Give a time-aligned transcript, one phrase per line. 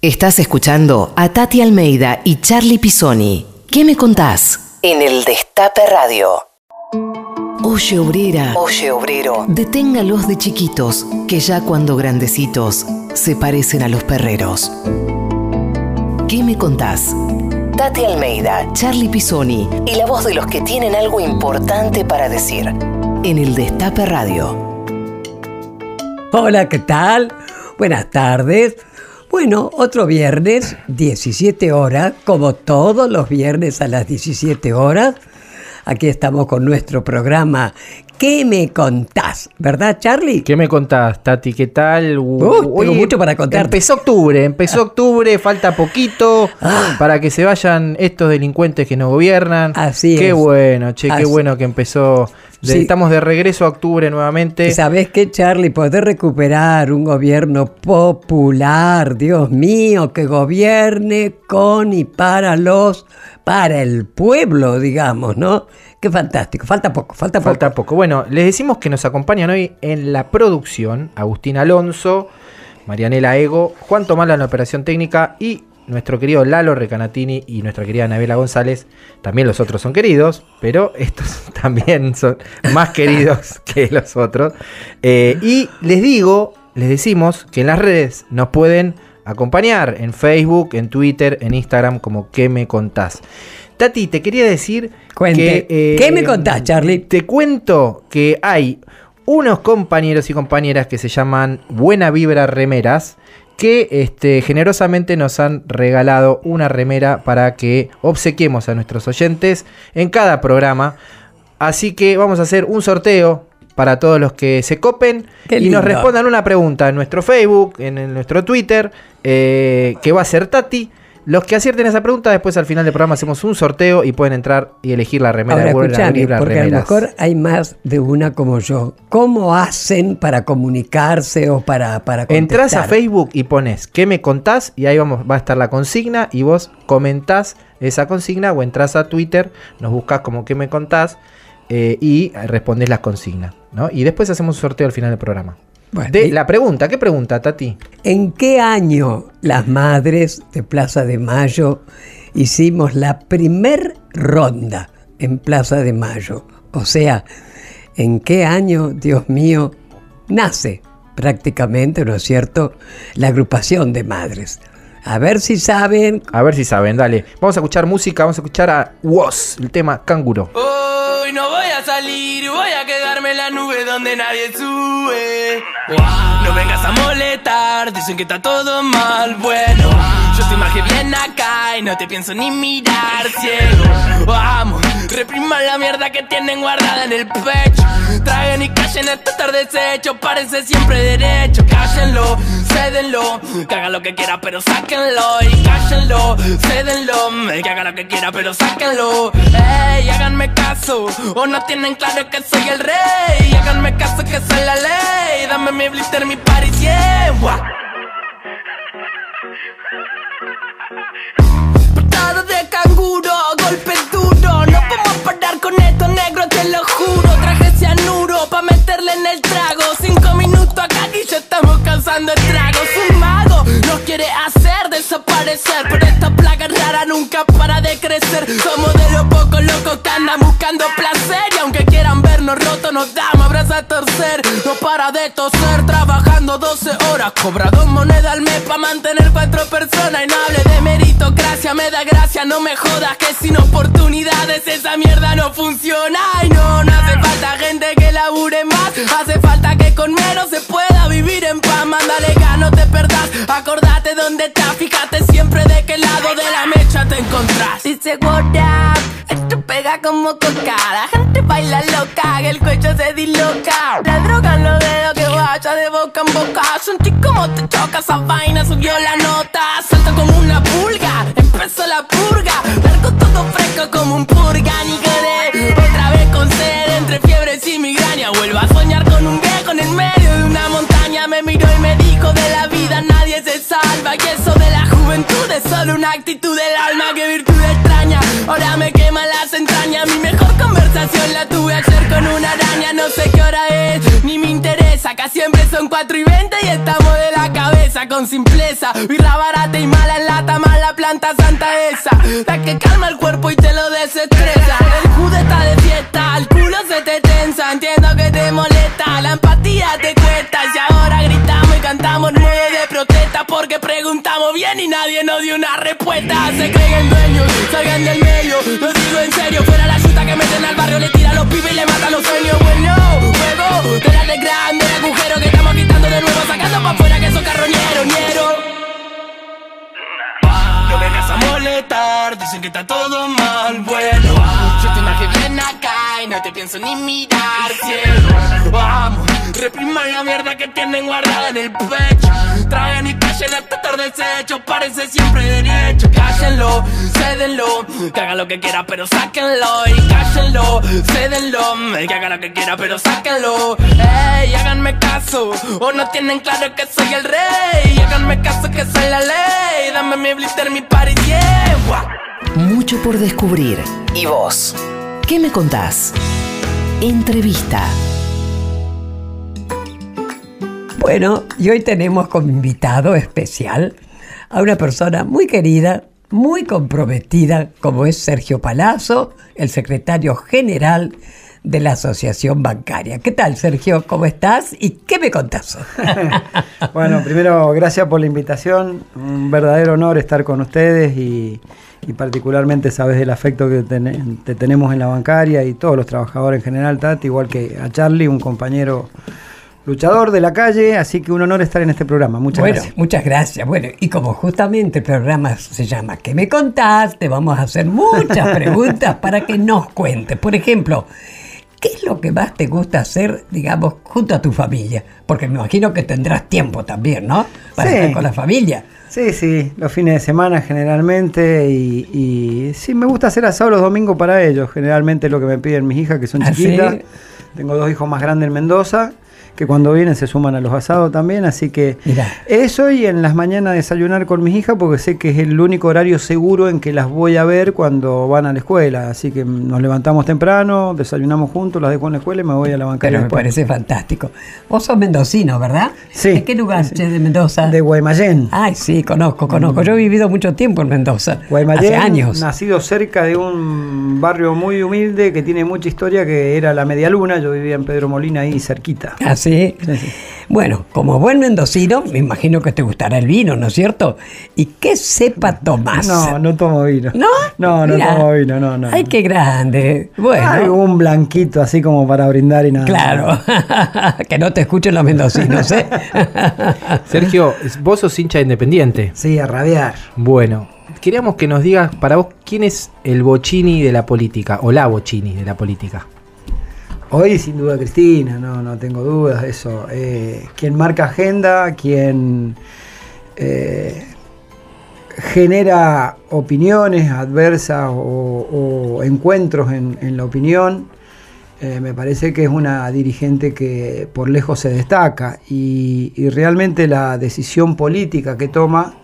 [0.00, 3.44] Estás escuchando a Tati Almeida y Charlie Pisoni.
[3.68, 4.78] ¿Qué me contás?
[4.82, 6.40] En el Destape Radio.
[7.64, 14.04] Oye obrera, oye obrero, deténgalos de chiquitos, que ya cuando grandecitos se parecen a los
[14.04, 14.70] perreros.
[16.28, 17.12] ¿Qué me contás?
[17.76, 22.68] Tati Almeida, Charlie Pisoni y la voz de los que tienen algo importante para decir.
[22.68, 24.84] En el Destape Radio.
[26.32, 27.34] Hola, ¿qué tal?
[27.78, 28.76] Buenas tardes.
[29.30, 35.16] Bueno, otro viernes, 17 horas, como todos los viernes a las 17 horas.
[35.84, 37.72] Aquí estamos con nuestro programa
[38.18, 39.48] ¿Qué me contás?
[39.58, 40.42] ¿Verdad, Charlie?
[40.42, 41.52] ¿Qué me contás, Tati?
[41.52, 42.18] ¿Qué tal?
[42.18, 43.66] Uh, tengo mucho para contar.
[43.66, 46.96] Empezó octubre, empezó octubre, falta poquito Ah.
[46.98, 49.72] para que se vayan estos delincuentes que nos gobiernan.
[49.76, 50.34] Así Qué es.
[50.34, 52.28] bueno, che, Así- qué bueno que empezó.
[52.60, 52.80] Sí.
[52.80, 54.72] Estamos de regreso a octubre nuevamente.
[54.72, 55.70] ¿Sabés qué, Charlie?
[55.70, 63.06] Poder recuperar un gobierno popular, Dios mío, que gobierne con y para los,
[63.44, 65.68] para el pueblo, digamos, ¿no?
[66.00, 66.66] Qué fantástico.
[66.66, 67.50] Falta poco, falta poco.
[67.50, 67.94] Falta poco.
[67.94, 72.28] Bueno, les decimos que nos acompañan hoy en la producción Agustín Alonso,
[72.86, 77.84] Marianela Ego, Juan Tomala en la operación técnica y nuestro querido Lalo Recanatini y nuestra
[77.84, 78.86] querida Anabela González.
[79.22, 82.38] También los otros son queridos, pero estos también son
[82.72, 84.52] más queridos que los otros.
[85.02, 88.94] Eh, y les digo, les decimos que en las redes nos pueden
[89.24, 93.20] acompañar en Facebook, en Twitter, en Instagram, como ¿Qué me contás?
[93.76, 95.66] Tati, te quería decir Cuente.
[95.66, 95.92] que...
[95.94, 96.98] eh, ¿Qué me contás, Charlie?
[97.00, 98.80] Te cuento que hay
[99.24, 103.18] unos compañeros y compañeras que se llaman Buena Vibra Remeras
[103.58, 110.10] que este, generosamente nos han regalado una remera para que obsequiemos a nuestros oyentes en
[110.10, 110.94] cada programa.
[111.58, 115.84] Así que vamos a hacer un sorteo para todos los que se copen y nos
[115.84, 118.92] respondan una pregunta en nuestro Facebook, en, en nuestro Twitter,
[119.24, 120.92] eh, que va a ser Tati.
[121.28, 124.32] Los que acierten esa pregunta, después al final del programa hacemos un sorteo y pueden
[124.32, 126.80] entrar y elegir la remera Ahora de escuchame, Vibra porque a lo Remeras.
[126.80, 128.94] mejor hay más de una como yo.
[129.10, 132.88] ¿Cómo hacen para comunicarse o para, para Entrás a contestar?
[132.88, 134.72] Facebook y pones ¿Qué me contás?
[134.74, 138.96] Y ahí vamos, va a estar la consigna y vos comentás esa consigna o entras
[138.96, 141.18] a Twitter, nos buscas como ¿Qué me contás?
[141.68, 143.54] eh, y respondés las consignas.
[143.72, 143.90] ¿no?
[143.92, 145.58] Y después hacemos un sorteo al final del programa.
[145.92, 147.76] Bueno, De y- la pregunta, ¿qué pregunta, Tati?
[148.04, 151.82] ¿En qué año las madres de Plaza de Mayo
[152.34, 156.46] hicimos la primer ronda en Plaza de Mayo?
[156.72, 157.24] O sea,
[157.96, 159.72] ¿en qué año, Dios mío,
[160.28, 160.82] nace
[161.16, 162.74] prácticamente, ¿no es cierto?,
[163.14, 164.60] la agrupación de madres.
[165.04, 166.22] A ver si saben.
[166.32, 167.24] A ver si saben, dale.
[167.40, 170.50] Vamos a escuchar música, vamos a escuchar a Woz, el tema Canguro.
[171.28, 175.62] Hoy no voy a salir, voy a quedarme en la nube donde nadie sube.
[176.42, 179.34] No vengas a molestar, dicen que está todo mal.
[179.34, 179.90] Bueno,
[180.34, 184.24] yo estoy más que bien acá y no te pienso ni mirar ciego.
[184.26, 184.80] Vamos,
[185.16, 187.82] repriman la mierda que tienen guardada en el pecho.
[188.24, 191.64] Traigan y callen este estar deshecho, parece siempre derecho.
[191.66, 192.36] Cállenlo,
[192.68, 195.42] cédenlo, que haga lo que quiera, pero sáquenlo.
[195.42, 197.30] Y cállenlo, cédenlo,
[197.62, 199.32] que haga lo que quiera, pero sáquenlo.
[199.34, 203.54] Ey, háganme caso, o no tienen claro que soy el rey.
[203.60, 205.46] Háganme caso que soy la ley.
[205.48, 207.40] Dame mi blister, mi party 100.
[207.40, 207.88] Buah.
[227.98, 228.46] Crecer.
[228.62, 231.44] Somos de los pocos locos que andan buscando placer.
[231.54, 234.42] Y aunque quieran vernos rotos, nos damos abrazos a torcer.
[234.64, 237.32] No para de toser, trabajando 12 horas.
[237.40, 240.22] Cobra dos monedas al mes pa' mantener cuatro personas.
[240.24, 243.16] Y no hable de meritocracia, me da gracia, no me jodas.
[243.16, 246.20] Que sin oportunidades esa mierda no funciona.
[246.42, 248.92] Y no, no hace falta gente que labure más.
[249.20, 251.86] Hace falta que con menos se pueda vivir en paz.
[251.86, 253.30] Mándale no te perdás.
[253.48, 256.34] Acordate dónde estás, fíjate siempre de qué lado
[257.38, 257.82] encontrás.
[257.82, 258.44] Dice what
[259.28, 260.76] esto pega como coca.
[260.92, 264.00] La gente baila loca, que el cuello se disloca.
[264.04, 266.62] La droga los dedos que vaya de boca en boca.
[266.82, 269.60] Sentí como te choca esa vaina, subió la nota.
[269.88, 272.62] Salta como una pulga, empezó la purga.
[272.82, 275.72] Largo todo fresco como un purga, ni queré.
[275.72, 278.30] Otra vez con sed, entre fiebres y migraña.
[278.30, 281.26] Vuelvo a soñar con un viejo en el medio de una montaña.
[281.26, 284.16] Me miró y me dijo de la vida nadie se salva.
[284.16, 284.47] Y eso
[285.18, 287.14] juventud es solo una actitud del alma.
[287.14, 290.06] Que virtud extraña, ahora me quema las entrañas.
[290.06, 292.92] Mi mejor conversación la tuve ayer con una araña.
[292.92, 295.10] No sé qué hora es, ni me interesa.
[295.10, 298.06] Acá siempre son 4 y 20 y estamos de la cabeza.
[298.08, 298.92] con simpleza.
[299.08, 302.10] Birra barata y mala en lata, mala planta santa esa.
[302.46, 304.76] La que calma el cuerpo y te lo desestresa.
[305.02, 307.72] El jude está de fiesta, el culo se te tensa.
[307.72, 308.77] Entiendo que te molesta,
[314.74, 316.34] bien y nadie nos dio una respuesta.
[316.56, 318.56] Se creen dueños, salgan del medio.
[318.80, 321.72] Lo digo en serio, fuera la chuta que meten al barrio, le tira los pibes
[321.72, 322.58] y le matan los sueños.
[322.58, 327.20] Bueno, juego, te de grande el agujero que estamos quitando de nuevo, sacando pa' afuera
[327.20, 328.68] que son carroñeros, ñero.
[330.90, 334.34] No vengas a molestar, dicen que está todo mal, bueno
[334.82, 340.24] Yo te imagino bien acá y no te pienso ni mirar, cielo Vamos, repriman la
[340.24, 342.28] mierda que tienen guardada en el pecho
[342.70, 343.64] Traen y callen
[343.96, 350.82] deshecho, parece siempre derecho Cállenlo, cédenlo, que haga lo que quiera pero sáquenlo Y cállenlo,
[351.12, 351.74] cédenlo,
[352.06, 356.86] que haga lo que quiera pero sáquenlo Ey, háganme caso, o no tienen claro que
[356.86, 361.68] soy el rey Háganme caso que soy la ley, dame mi blister, mi party, yeah.
[362.54, 363.78] Mucho por descubrir.
[364.14, 364.74] ¿Y vos?
[365.26, 366.12] ¿Qué me contás?
[367.00, 367.82] Entrevista.
[370.98, 373.94] Bueno, y hoy tenemos como invitado especial
[374.50, 381.16] a una persona muy querida, muy comprometida, como es Sergio Palazzo, el secretario general
[381.64, 383.18] de la Asociación Bancaria.
[383.18, 384.04] ¿Qué tal, Sergio?
[384.06, 384.74] ¿Cómo estás?
[384.78, 385.78] ¿Y qué me contás?
[386.94, 389.02] Bueno, primero, gracias por la invitación.
[389.16, 391.60] Un verdadero honor estar con ustedes y,
[392.06, 396.06] y particularmente sabes del afecto que ten- te tenemos en la bancaria y todos los
[396.06, 399.08] trabajadores en general, Tati, igual que a Charlie, un compañero
[399.88, 402.38] luchador de la calle, así que un honor estar en este programa.
[402.38, 402.96] Muchas bueno, gracias.
[402.96, 403.66] muchas gracias.
[403.66, 407.18] Bueno, y como justamente el programa se llama ¿Qué me contás?
[407.18, 410.38] Te vamos a hacer muchas preguntas para que nos cuentes.
[410.38, 411.06] Por ejemplo,
[411.80, 415.02] ¿qué es lo que más te gusta hacer, digamos, junto a tu familia?
[415.26, 417.46] Porque me imagino que tendrás tiempo también, ¿no?
[417.74, 417.96] Para Sí.
[417.96, 418.84] estar con la familia.
[419.08, 423.80] Sí, sí, los fines de semana generalmente y, y sí, me gusta hacer asado los
[423.80, 424.70] domingos para ellos.
[424.70, 426.94] Generalmente es lo que me piden mis hijas que son ¿Ah, chiquitas.
[426.94, 427.00] sí?
[427.56, 429.12] Tengo dos hijos más grandes en Mendoza
[429.58, 432.28] que cuando vienen se suman a los asados también, así que Mirá.
[432.46, 435.88] eso y en las mañanas desayunar con mis hijas porque sé que es el único
[435.88, 439.44] horario seguro en que las voy a ver cuando van a la escuela, así que
[439.44, 442.84] nos levantamos temprano, desayunamos juntos, las dejo en la escuela y me voy a la
[442.84, 443.38] bancaria Pero me después.
[443.42, 444.30] parece fantástico.
[444.68, 445.90] Vos sos mendocino, ¿verdad?
[446.12, 446.30] Sí.
[446.30, 446.94] ¿De qué lugar Sí.
[446.94, 447.66] de Mendoza?
[447.68, 448.48] De Guaymallén.
[448.52, 449.82] Ay, sí, conozco, conozco.
[449.82, 451.40] Yo he vivido mucho tiempo en Mendoza.
[451.50, 452.40] Guaymallén, Hace años.
[452.40, 457.10] nacido cerca de un barrio muy humilde que tiene mucha historia, que era la Media
[457.10, 457.38] Luna.
[457.40, 459.16] Yo vivía en Pedro Molina ahí cerquita.
[459.24, 459.76] ¿Ah, sí?
[459.84, 460.12] Sí, sí.
[460.50, 464.16] Bueno, como buen mendocino, me imagino que te gustará el vino, ¿no es cierto?
[464.56, 466.08] ¿Y qué cepa tomás?
[466.08, 467.10] No, no tomo vino.
[467.14, 467.26] ¿No?
[467.58, 468.16] No, no Mirá.
[468.16, 468.88] tomo vino, no, no.
[468.90, 470.10] Ay, qué grande.
[470.16, 472.86] Bueno, Hay un blanquito así como para brindar y nada.
[472.86, 473.38] claro.
[474.28, 475.86] que no te escuchen los mendocinos, ¿eh?
[477.04, 479.10] Sergio, vos sos hincha independiente.
[479.12, 479.94] Sí, a rabiar.
[480.16, 480.66] Bueno,
[481.02, 484.86] queríamos que nos digas para vos quién es el Bochini de la política o la
[484.86, 486.06] Bochini de la política.
[487.10, 489.86] Hoy sin duda Cristina, no, no tengo dudas de eso.
[489.90, 492.54] Eh, quien marca agenda, quien
[493.34, 494.04] eh,
[495.16, 500.88] genera opiniones adversas o, encuentros en, la opinión,
[501.62, 507.16] eh, me parece que es una dirigente que por lejos se destaca y realmente la
[507.16, 508.97] decisión política que toma,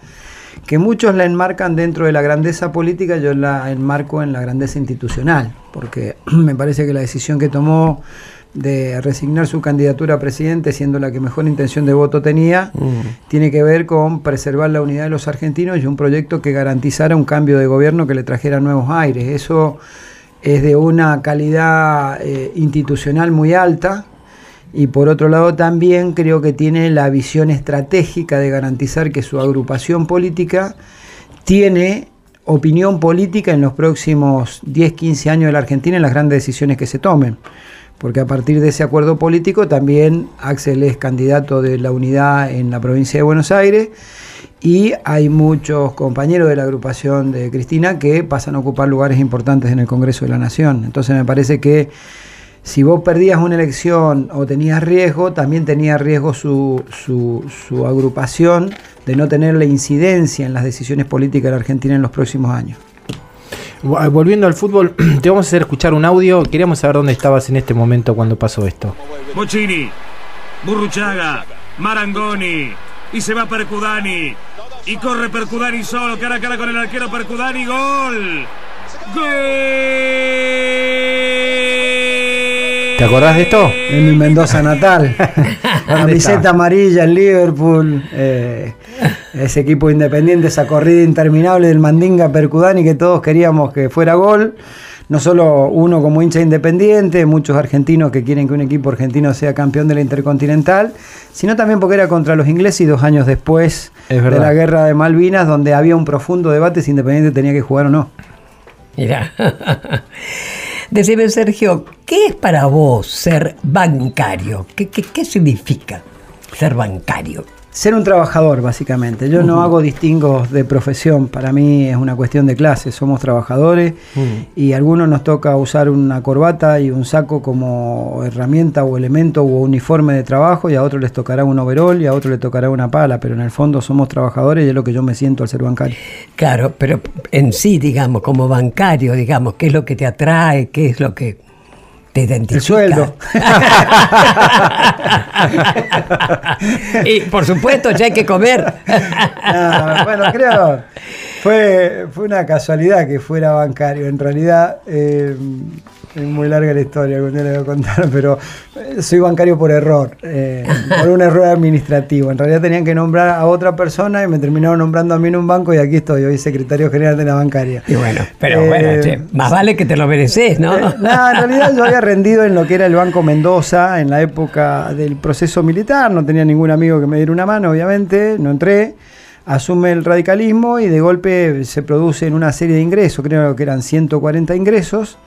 [0.66, 4.78] que muchos la enmarcan dentro de la grandeza política, yo la enmarco en la grandeza
[4.78, 8.02] institucional, porque me parece que la decisión que tomó
[8.54, 12.70] de resignar su candidatura a presidente, siendo la que mejor intención de voto tenía,
[13.26, 17.16] tiene que ver con preservar la unidad de los argentinos y un proyecto que garantizara
[17.16, 19.24] un cambio de gobierno que le trajera nuevos aires.
[19.24, 19.78] Eso
[20.40, 24.06] es de una calidad eh, institucional muy alta
[24.74, 29.40] y por otro lado también creo que tiene la visión estratégica de garantizar que su
[29.40, 30.74] agrupación política
[31.44, 32.08] tiene
[32.44, 36.76] opinión política en los próximos 10, 15 años de la Argentina en las grandes decisiones
[36.76, 37.38] que se tomen.
[37.98, 42.70] Porque a partir de ese acuerdo político también Axel es candidato de la unidad en
[42.70, 43.90] la provincia de Buenos Aires
[44.60, 49.70] y hay muchos compañeros de la agrupación de Cristina que pasan a ocupar lugares importantes
[49.70, 50.82] en el Congreso de la Nación.
[50.84, 51.90] Entonces me parece que
[52.64, 58.74] si vos perdías una elección o tenías riesgo, también tenía riesgo su, su, su agrupación
[59.06, 62.50] de no tener la incidencia en las decisiones políticas de la Argentina en los próximos
[62.52, 62.78] años.
[63.82, 66.42] Vo- Volviendo al fútbol, te vamos a hacer escuchar un audio.
[66.42, 68.96] Queríamos saber dónde estabas en este momento cuando pasó esto.
[69.34, 69.90] Bocini,
[70.64, 71.44] Burruchaga,
[71.78, 72.70] Marangoni,
[73.12, 74.34] y se va Percudani.
[74.86, 78.46] Y corre Percudani solo, cara a cara con el arquero Percudani, gol.
[82.98, 83.70] ¿Te acordás de esto?
[83.90, 85.16] En mi Mendoza natal.
[85.86, 88.74] Camiseta amarilla, el Liverpool, eh,
[89.34, 94.54] ese equipo independiente, esa corrida interminable del Mandinga Percudani que todos queríamos que fuera gol.
[95.08, 99.54] No solo uno como hincha independiente, muchos argentinos que quieren que un equipo argentino sea
[99.54, 100.94] campeón de la Intercontinental,
[101.32, 104.84] sino también porque era contra los ingleses y dos años después Es de la guerra
[104.84, 108.08] de Malvinas, donde había un profundo debate si Independiente tenía que jugar o no.
[108.96, 109.32] Mira.
[110.90, 114.66] Decime, Sergio, ¿qué es para vos ser bancario?
[114.74, 116.02] ¿Qué, qué- qué significa
[116.56, 117.44] ser bancario?
[117.74, 119.28] Ser un trabajador, básicamente.
[119.28, 121.26] Yo no hago distingos de profesión.
[121.26, 122.92] Para mí es una cuestión de clase.
[122.92, 123.94] Somos trabajadores
[124.54, 129.42] y a algunos nos toca usar una corbata y un saco como herramienta o elemento
[129.42, 132.38] o uniforme de trabajo y a otros les tocará un overol y a otros les
[132.38, 133.18] tocará una pala.
[133.18, 135.64] Pero en el fondo somos trabajadores y es lo que yo me siento al ser
[135.64, 135.96] bancario.
[136.36, 137.00] Claro, pero
[137.32, 140.68] en sí, digamos, como bancario, digamos, ¿qué es lo que te atrae?
[140.68, 141.38] ¿Qué es lo que
[142.14, 142.54] te identifica?
[142.54, 143.16] El sueldo.
[147.04, 148.72] y por supuesto, ya hay que comer.
[150.04, 150.84] Bueno, creo
[151.42, 154.06] fue, fue una casualidad que fuera bancario.
[154.06, 155.36] En realidad, eh,
[156.14, 158.38] es muy larga la historia, algún día le voy a contar, pero
[158.76, 160.64] eh, soy bancario por error, eh,
[161.00, 162.30] por un error administrativo.
[162.30, 165.36] En realidad tenían que nombrar a otra persona y me terminaron nombrando a mí en
[165.36, 167.82] un banco y aquí estoy, hoy secretario general de la bancaria.
[167.86, 170.76] Y bueno, pero Eh, bueno, che, más vale que te lo mereces, ¿no?
[170.76, 174.10] Eh, no, en realidad yo había rendido en lo que era el Banco Mendoza en
[174.10, 178.36] la época del proceso militar, no tenía ningún amigo que me diera una mano, obviamente,
[178.38, 178.94] no entré,
[179.46, 183.82] asume el radicalismo y de golpe se producen una serie de ingresos, creo que eran
[183.82, 185.18] 140 ingresos.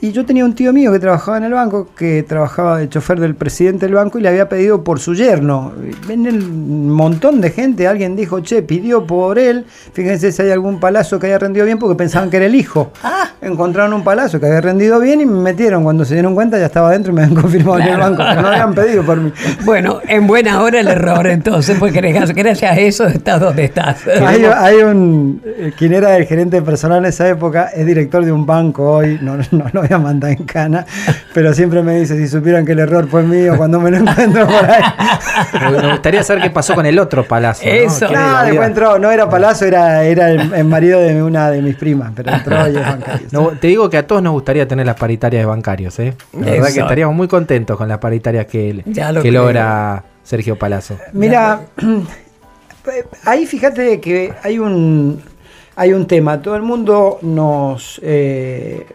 [0.00, 3.18] Y yo tenía un tío mío que trabajaba en el banco, que trabajaba de chofer
[3.18, 5.72] del presidente del banco y le había pedido por su yerno.
[6.08, 9.64] En el montón de gente, alguien dijo, che, pidió por él.
[9.92, 12.92] Fíjense si hay algún palazo que haya rendido bien porque pensaban que era el hijo.
[13.40, 15.82] Encontraron un palazo que había rendido bien y me metieron.
[15.82, 18.02] Cuando se dieron cuenta ya estaba adentro y me habían confirmado en el Claro.
[18.16, 18.22] banco.
[18.28, 19.32] pero no habían pedido por mí.
[19.64, 24.06] Bueno, en buena hora el error entonces, porque gracias gracias a eso estás donde estás.
[24.24, 25.40] Hay, hay un.
[25.44, 29.18] eh, Quien era el gerente personal en esa época es director de un banco hoy.
[29.22, 30.86] No, no lo voy a mandar en cana.
[31.34, 34.46] Pero siempre me dice: si supieran que el error fue mío cuando me lo encuentro
[34.46, 34.82] por ahí.
[35.72, 37.68] Me me gustaría saber qué pasó con el otro palacio.
[37.70, 37.78] ¿no?
[37.78, 38.06] Eso.
[38.06, 41.62] ¿Quién No, después entró, no era Palazzo, era, era el, el marido de una de
[41.62, 43.26] mis primas, pero entró y es bancario.
[43.32, 46.14] No, te digo que a todos nos gustaría tener las paritarias de bancarios, ¿eh?
[46.32, 46.80] La verdad que Eso.
[46.82, 50.98] estaríamos muy contentos con las paritarias que, Ya lo que logra Sergio Palazzo.
[51.12, 51.60] Mira,
[53.24, 55.20] ahí fíjate que hay un,
[55.76, 56.40] hay un tema.
[56.42, 58.86] Todo el mundo nos, eh,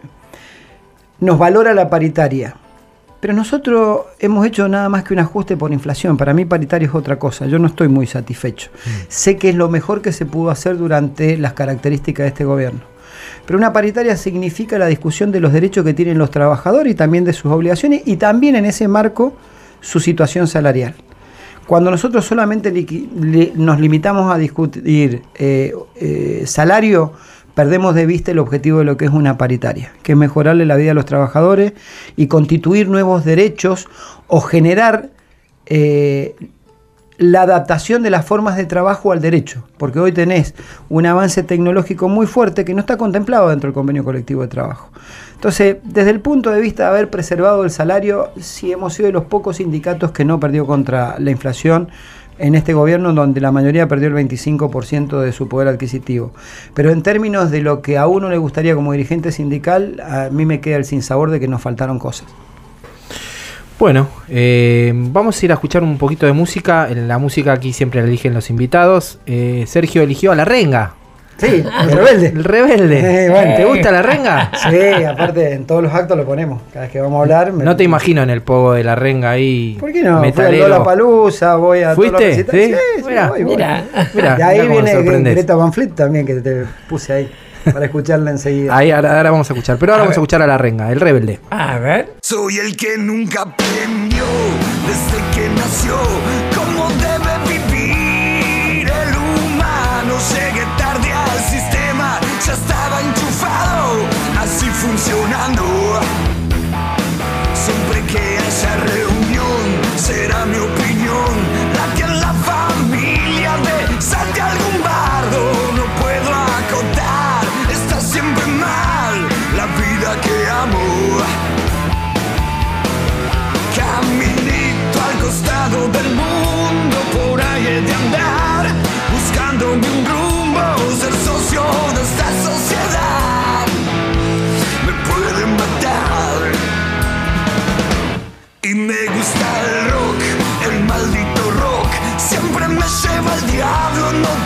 [1.24, 2.54] nos valora la paritaria.
[3.20, 6.18] Pero nosotros hemos hecho nada más que un ajuste por inflación.
[6.18, 7.46] Para mí paritaria es otra cosa.
[7.46, 8.70] Yo no estoy muy satisfecho.
[9.08, 12.80] Sé que es lo mejor que se pudo hacer durante las características de este gobierno.
[13.46, 17.24] Pero una paritaria significa la discusión de los derechos que tienen los trabajadores y también
[17.24, 19.34] de sus obligaciones y también en ese marco
[19.80, 20.94] su situación salarial.
[21.66, 27.12] Cuando nosotros solamente li- nos limitamos a discutir eh, eh, salario,
[27.54, 30.76] perdemos de vista el objetivo de lo que es una paritaria, que es mejorarle la
[30.76, 31.72] vida a los trabajadores
[32.16, 33.88] y constituir nuevos derechos
[34.26, 35.10] o generar
[35.66, 36.34] eh,
[37.16, 40.54] la adaptación de las formas de trabajo al derecho, porque hoy tenés
[40.88, 44.90] un avance tecnológico muy fuerte que no está contemplado dentro del convenio colectivo de trabajo.
[45.34, 49.12] Entonces, desde el punto de vista de haber preservado el salario, sí hemos sido de
[49.12, 51.88] los pocos sindicatos que no perdió contra la inflación
[52.38, 56.32] en este gobierno donde la mayoría perdió el 25% de su poder adquisitivo.
[56.74, 60.46] Pero en términos de lo que a uno le gustaría como dirigente sindical, a mí
[60.46, 62.26] me queda el sinsabor de que nos faltaron cosas.
[63.78, 66.88] Bueno, eh, vamos a ir a escuchar un poquito de música.
[66.88, 69.18] La música aquí siempre la eligen los invitados.
[69.26, 70.94] Eh, Sergio eligió a La Renga.
[71.38, 72.26] Sí, el rebelde.
[72.28, 73.24] El rebelde.
[73.26, 73.56] Eh, bueno.
[73.56, 74.50] ¿Te gusta La Renga?
[74.70, 76.62] Sí, aparte en todos los actos lo ponemos.
[76.72, 77.52] Cada vez que vamos a hablar.
[77.52, 79.76] me- No te imagino en el pogo de La Renga ahí.
[79.80, 80.20] ¿Por qué no?
[80.20, 80.64] Metalero.
[80.64, 82.44] Fui a la Palusa, voy a todos los ¿Fuiste?
[82.50, 82.72] ¿Sí?
[82.72, 83.56] Sí, sí, Mira, voy, voy.
[83.56, 83.84] mira.
[84.14, 85.30] Mirá, y ahí mirá viene.
[85.32, 87.32] Greta Van Fleet también, que te puse ahí
[87.72, 88.76] para escucharla enseguida.
[88.76, 89.76] Ahí ahora, ahora vamos a escuchar.
[89.78, 91.40] Pero ahora A vamos a escuchar a La Renga, el rebelde.
[91.50, 92.12] A ver.
[92.22, 94.24] Soy el que nunca aprendió
[94.86, 95.94] desde que nació
[96.54, 96.88] cómo
[102.54, 104.08] estaba enchufado,
[104.38, 105.64] así funcionando.
[143.54, 144.43] diablo no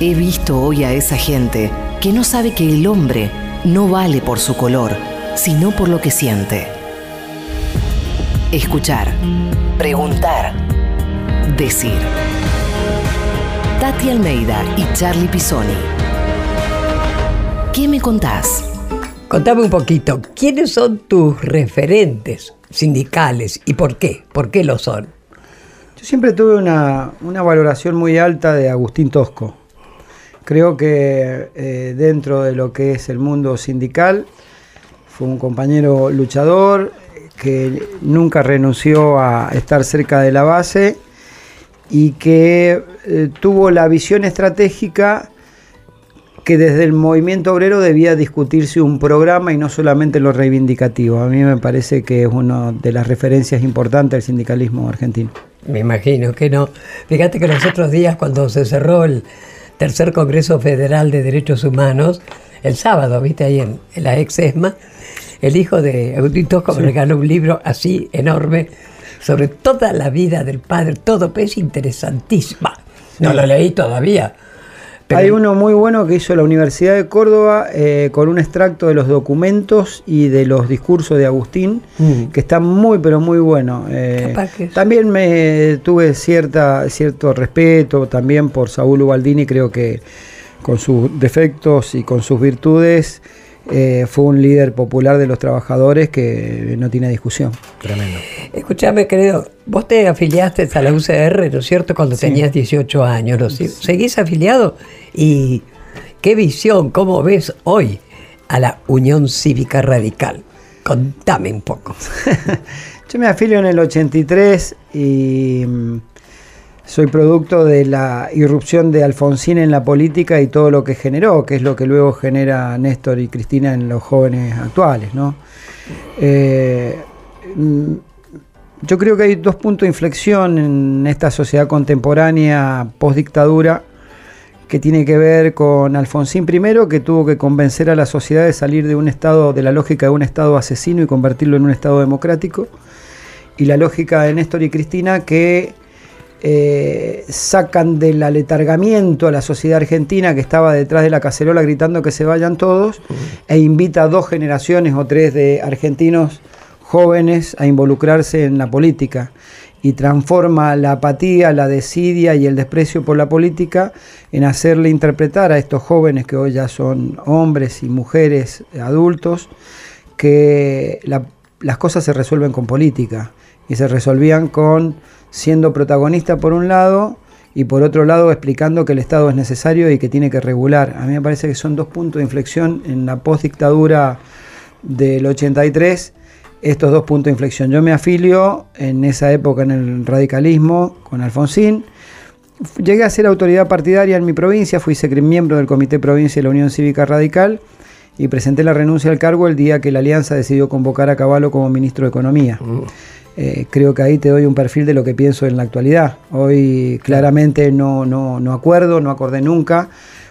[0.00, 3.30] He visto hoy a esa gente que no sabe que el hombre
[3.64, 4.90] no vale por su color,
[5.36, 6.66] sino por lo que siente.
[8.50, 9.12] Escuchar,
[9.78, 10.52] preguntar,
[11.56, 11.96] decir.
[13.78, 15.76] Tati Almeida y Charlie Pisoni.
[17.72, 18.64] ¿Qué me contás?
[19.28, 24.24] Contame un poquito, ¿quiénes son tus referentes sindicales y por qué?
[24.32, 25.06] ¿Por qué lo son?
[25.96, 29.63] Yo siempre tuve una, una valoración muy alta de Agustín Tosco.
[30.44, 34.26] Creo que eh, dentro de lo que es el mundo sindical
[35.06, 36.92] fue un compañero luchador
[37.40, 40.96] que nunca renunció a estar cerca de la base
[41.90, 45.30] y que eh, tuvo la visión estratégica
[46.44, 51.20] que desde el movimiento obrero debía discutirse un programa y no solamente lo reivindicativo.
[51.20, 55.30] A mí me parece que es una de las referencias importantes del sindicalismo argentino.
[55.66, 56.68] Me imagino que no.
[57.08, 59.24] Fíjate que los otros días cuando se cerró el
[59.76, 62.20] tercer Congreso Federal de Derechos Humanos,
[62.62, 64.76] el sábado, viste ahí en, en la ex ESMA,
[65.42, 68.70] el hijo de Tosco me regaló un libro así enorme
[69.20, 72.70] sobre toda la vida del padre, todo, pero es interesantísimo.
[73.18, 74.34] No lo leí todavía.
[75.06, 78.86] Pero- Hay uno muy bueno que hizo la Universidad de Córdoba eh, con un extracto
[78.88, 82.26] de los documentos y de los discursos de Agustín, Mm.
[82.32, 83.86] que está muy pero muy bueno.
[83.90, 90.00] Eh, que también me tuve cierta, cierto respeto también por Saúl Ubaldini, creo que
[90.62, 93.20] con sus defectos y con sus virtudes
[93.70, 97.52] eh, fue un líder popular de los trabajadores que no tiene discusión.
[97.80, 98.18] Tremendo.
[98.52, 103.38] Escuchame, querido, vos te afiliaste a la UCR, ¿no es cierto?, cuando tenías 18 años,
[103.38, 103.46] ¿no?
[103.46, 103.76] es cierto?
[103.80, 104.76] ¿Seguís afiliado?
[105.14, 105.62] ¿Y
[106.20, 108.00] qué visión, cómo ves hoy
[108.48, 110.42] a la Unión Cívica Radical?
[110.82, 111.96] Contame un poco.
[113.08, 116.00] Yo me afilio en el 83 y mm,
[116.86, 121.44] soy producto de la irrupción de Alfonsín en la política y todo lo que generó,
[121.46, 125.14] que es lo que luego genera Néstor y Cristina en los jóvenes actuales.
[125.14, 125.34] ¿no?
[126.20, 126.96] Eh,
[128.82, 133.82] yo creo que hay dos puntos de inflexión en esta sociedad contemporánea post-dictadura
[134.68, 138.52] que tiene que ver con Alfonsín primero, que tuvo que convencer a la sociedad de
[138.52, 141.70] salir de un estado, de la lógica de un estado asesino y convertirlo en un
[141.70, 142.66] estado democrático,
[143.56, 145.74] y la lógica de Néstor y Cristina que
[146.46, 152.02] eh, sacan del aletargamiento a la sociedad argentina que estaba detrás de la cacerola gritando
[152.02, 153.00] que se vayan todos,
[153.48, 156.42] e invita a dos generaciones o tres de argentinos
[156.82, 159.32] jóvenes a involucrarse en la política.
[159.80, 163.92] Y transforma la apatía, la desidia y el desprecio por la política
[164.30, 169.48] en hacerle interpretar a estos jóvenes que hoy ya son hombres y mujeres adultos
[170.16, 171.24] que la-
[171.60, 173.32] las cosas se resuelven con política
[173.68, 174.96] y se resolvían con
[175.34, 177.16] siendo protagonista por un lado
[177.56, 180.94] y por otro lado explicando que el Estado es necesario y que tiene que regular.
[180.96, 184.20] A mí me parece que son dos puntos de inflexión en la postdictadura
[184.84, 186.12] del 83
[186.62, 187.68] estos dos puntos de inflexión.
[187.72, 191.84] Yo me afilio en esa época en el radicalismo con Alfonsín.
[192.80, 196.50] Llegué a ser autoridad partidaria en mi provincia, fui miembro del Comité Provincia de la
[196.50, 197.60] Unión Cívica Radical
[198.18, 201.50] y presenté la renuncia al cargo el día que la Alianza decidió convocar a Caballo
[201.50, 202.60] como ministro de Economía.
[203.36, 206.18] Eh, creo que ahí te doy un perfil de lo que pienso en la actualidad.
[206.30, 209.88] Hoy claramente no, no, no acuerdo, no acordé nunca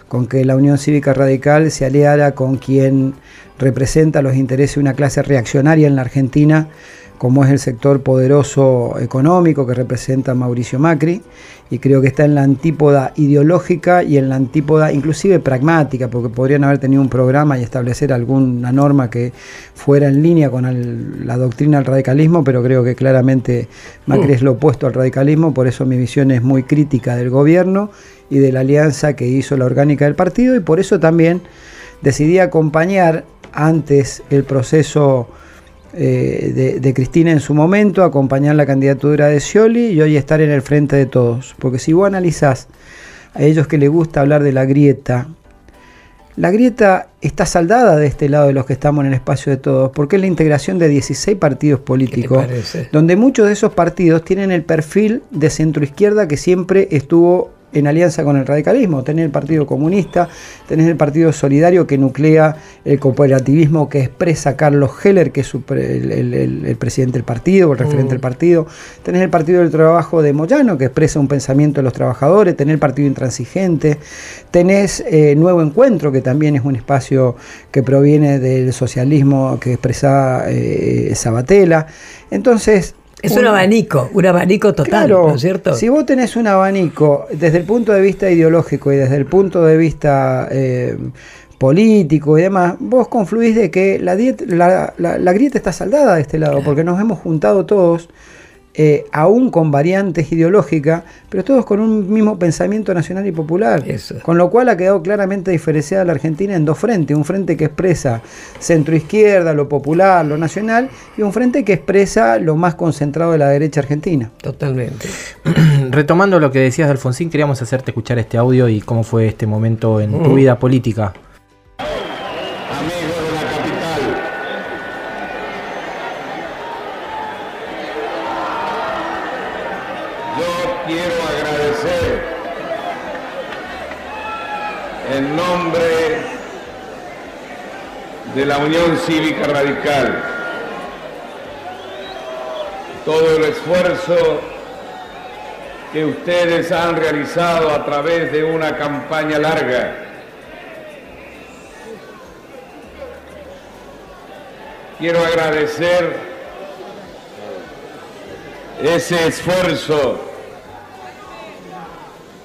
[0.07, 3.15] con que la Unión Cívica Radical se aliara con quien
[3.57, 6.67] representa los intereses de una clase reaccionaria en la Argentina,
[7.17, 11.21] como es el sector poderoso económico que representa Mauricio Macri,
[11.69, 16.29] y creo que está en la antípoda ideológica y en la antípoda inclusive pragmática, porque
[16.29, 19.31] podrían haber tenido un programa y establecer alguna norma que
[19.73, 23.69] fuera en línea con el- la doctrina del radicalismo, pero creo que claramente
[24.05, 27.89] Macri es lo opuesto al radicalismo, por eso mi visión es muy crítica del gobierno
[28.29, 31.41] y de la alianza que hizo la orgánica del partido, y por eso también
[32.01, 33.23] decidí acompañar
[33.53, 35.27] antes el proceso
[35.93, 40.41] eh, de, de Cristina en su momento, acompañar la candidatura de Scioli y hoy estar
[40.41, 41.55] en el frente de todos.
[41.59, 42.67] Porque si vos analizás
[43.33, 45.27] a ellos que les gusta hablar de la grieta,
[46.35, 49.57] la grieta está saldada de este lado de los que estamos en el espacio de
[49.57, 52.45] todos, porque es la integración de 16 partidos políticos,
[52.91, 58.23] donde muchos de esos partidos tienen el perfil de centroizquierda que siempre estuvo en alianza
[58.23, 59.03] con el radicalismo.
[59.03, 60.29] Tenés el Partido Comunista,
[60.67, 62.55] tenés el Partido Solidario que nuclea
[62.85, 67.77] el cooperativismo que expresa Carlos Heller, que es su el, el- presidente del partido, el
[67.79, 68.67] referente del partido.
[69.03, 72.55] Tenés el Partido del Trabajo de Moyano, que expresa un pensamiento de los trabajadores.
[72.57, 73.97] Tenés el Partido Intransigente.
[74.51, 77.35] Tenés eh, Nuevo Encuentro, que también es un espacio
[77.71, 81.87] que proviene del socialismo que expresa eh, Sabatella.
[82.31, 85.73] Entonces, Es un- un abanico, un abanico total, Claro, ¿no es cierto?
[85.75, 89.63] si vos tenés un abanico desde el punto de vista ideológico y desde el punto
[89.63, 90.97] de vista eh,
[91.57, 96.15] político y demás, vos confluís de que la, diet- la, la- la grieta está saldada
[96.15, 98.09] de este lado, porque nos hemos juntado todos,
[98.75, 103.83] eh, aún con variantes ideológicas, pero todos con un mismo pensamiento nacional y popular.
[103.87, 104.15] Eso.
[104.23, 107.65] Con lo cual ha quedado claramente diferenciada la Argentina en dos frentes, un frente que
[107.65, 108.21] expresa
[108.59, 113.49] centro-izquierda, lo popular, lo nacional, y un frente que expresa lo más concentrado de la
[113.49, 114.31] derecha argentina.
[114.41, 115.07] Totalmente.
[115.91, 119.45] Retomando lo que decías de Alfonsín, queríamos hacerte escuchar este audio y cómo fue este
[119.45, 120.35] momento en tu Mm.
[120.35, 121.13] vida política.
[121.77, 124.01] amigos de la capital.
[130.39, 132.23] Yo quiero agradecer
[135.15, 136.17] en nombre
[138.35, 140.33] de la Unión Cívica Radical
[143.05, 144.41] todo el esfuerzo
[145.91, 149.95] que ustedes han realizado a través de una campaña larga.
[154.97, 156.15] Quiero agradecer
[158.81, 160.19] ese esfuerzo,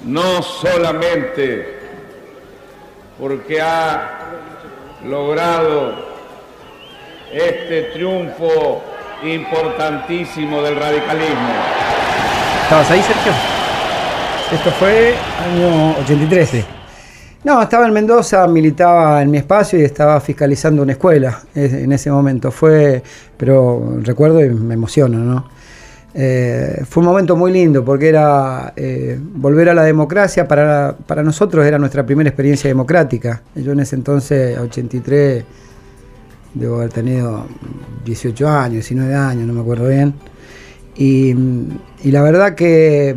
[0.01, 1.79] no solamente
[3.17, 4.18] porque ha
[5.05, 5.93] logrado
[7.33, 8.81] este triunfo
[9.23, 11.49] importantísimo del radicalismo.
[12.63, 13.31] ¿Estabas ahí, Sergio?
[14.51, 15.13] Esto fue
[15.53, 16.65] año 83.
[17.43, 21.91] No, estaba en Mendoza, militaba en mi espacio y estaba fiscalizando una escuela es- en
[21.91, 22.51] ese momento.
[22.51, 23.01] Fue,
[23.37, 25.49] pero recuerdo y me emociona, ¿no?
[26.21, 30.45] Eh, fue un momento muy lindo porque era eh, volver a la democracia.
[30.49, 33.41] Para, para nosotros era nuestra primera experiencia democrática.
[33.55, 35.45] Yo en ese entonces, 83,
[36.55, 37.45] debo haber tenido
[38.03, 40.13] 18 años, 19 años, no me acuerdo bien.
[40.97, 41.33] Y
[42.03, 43.15] la verdad que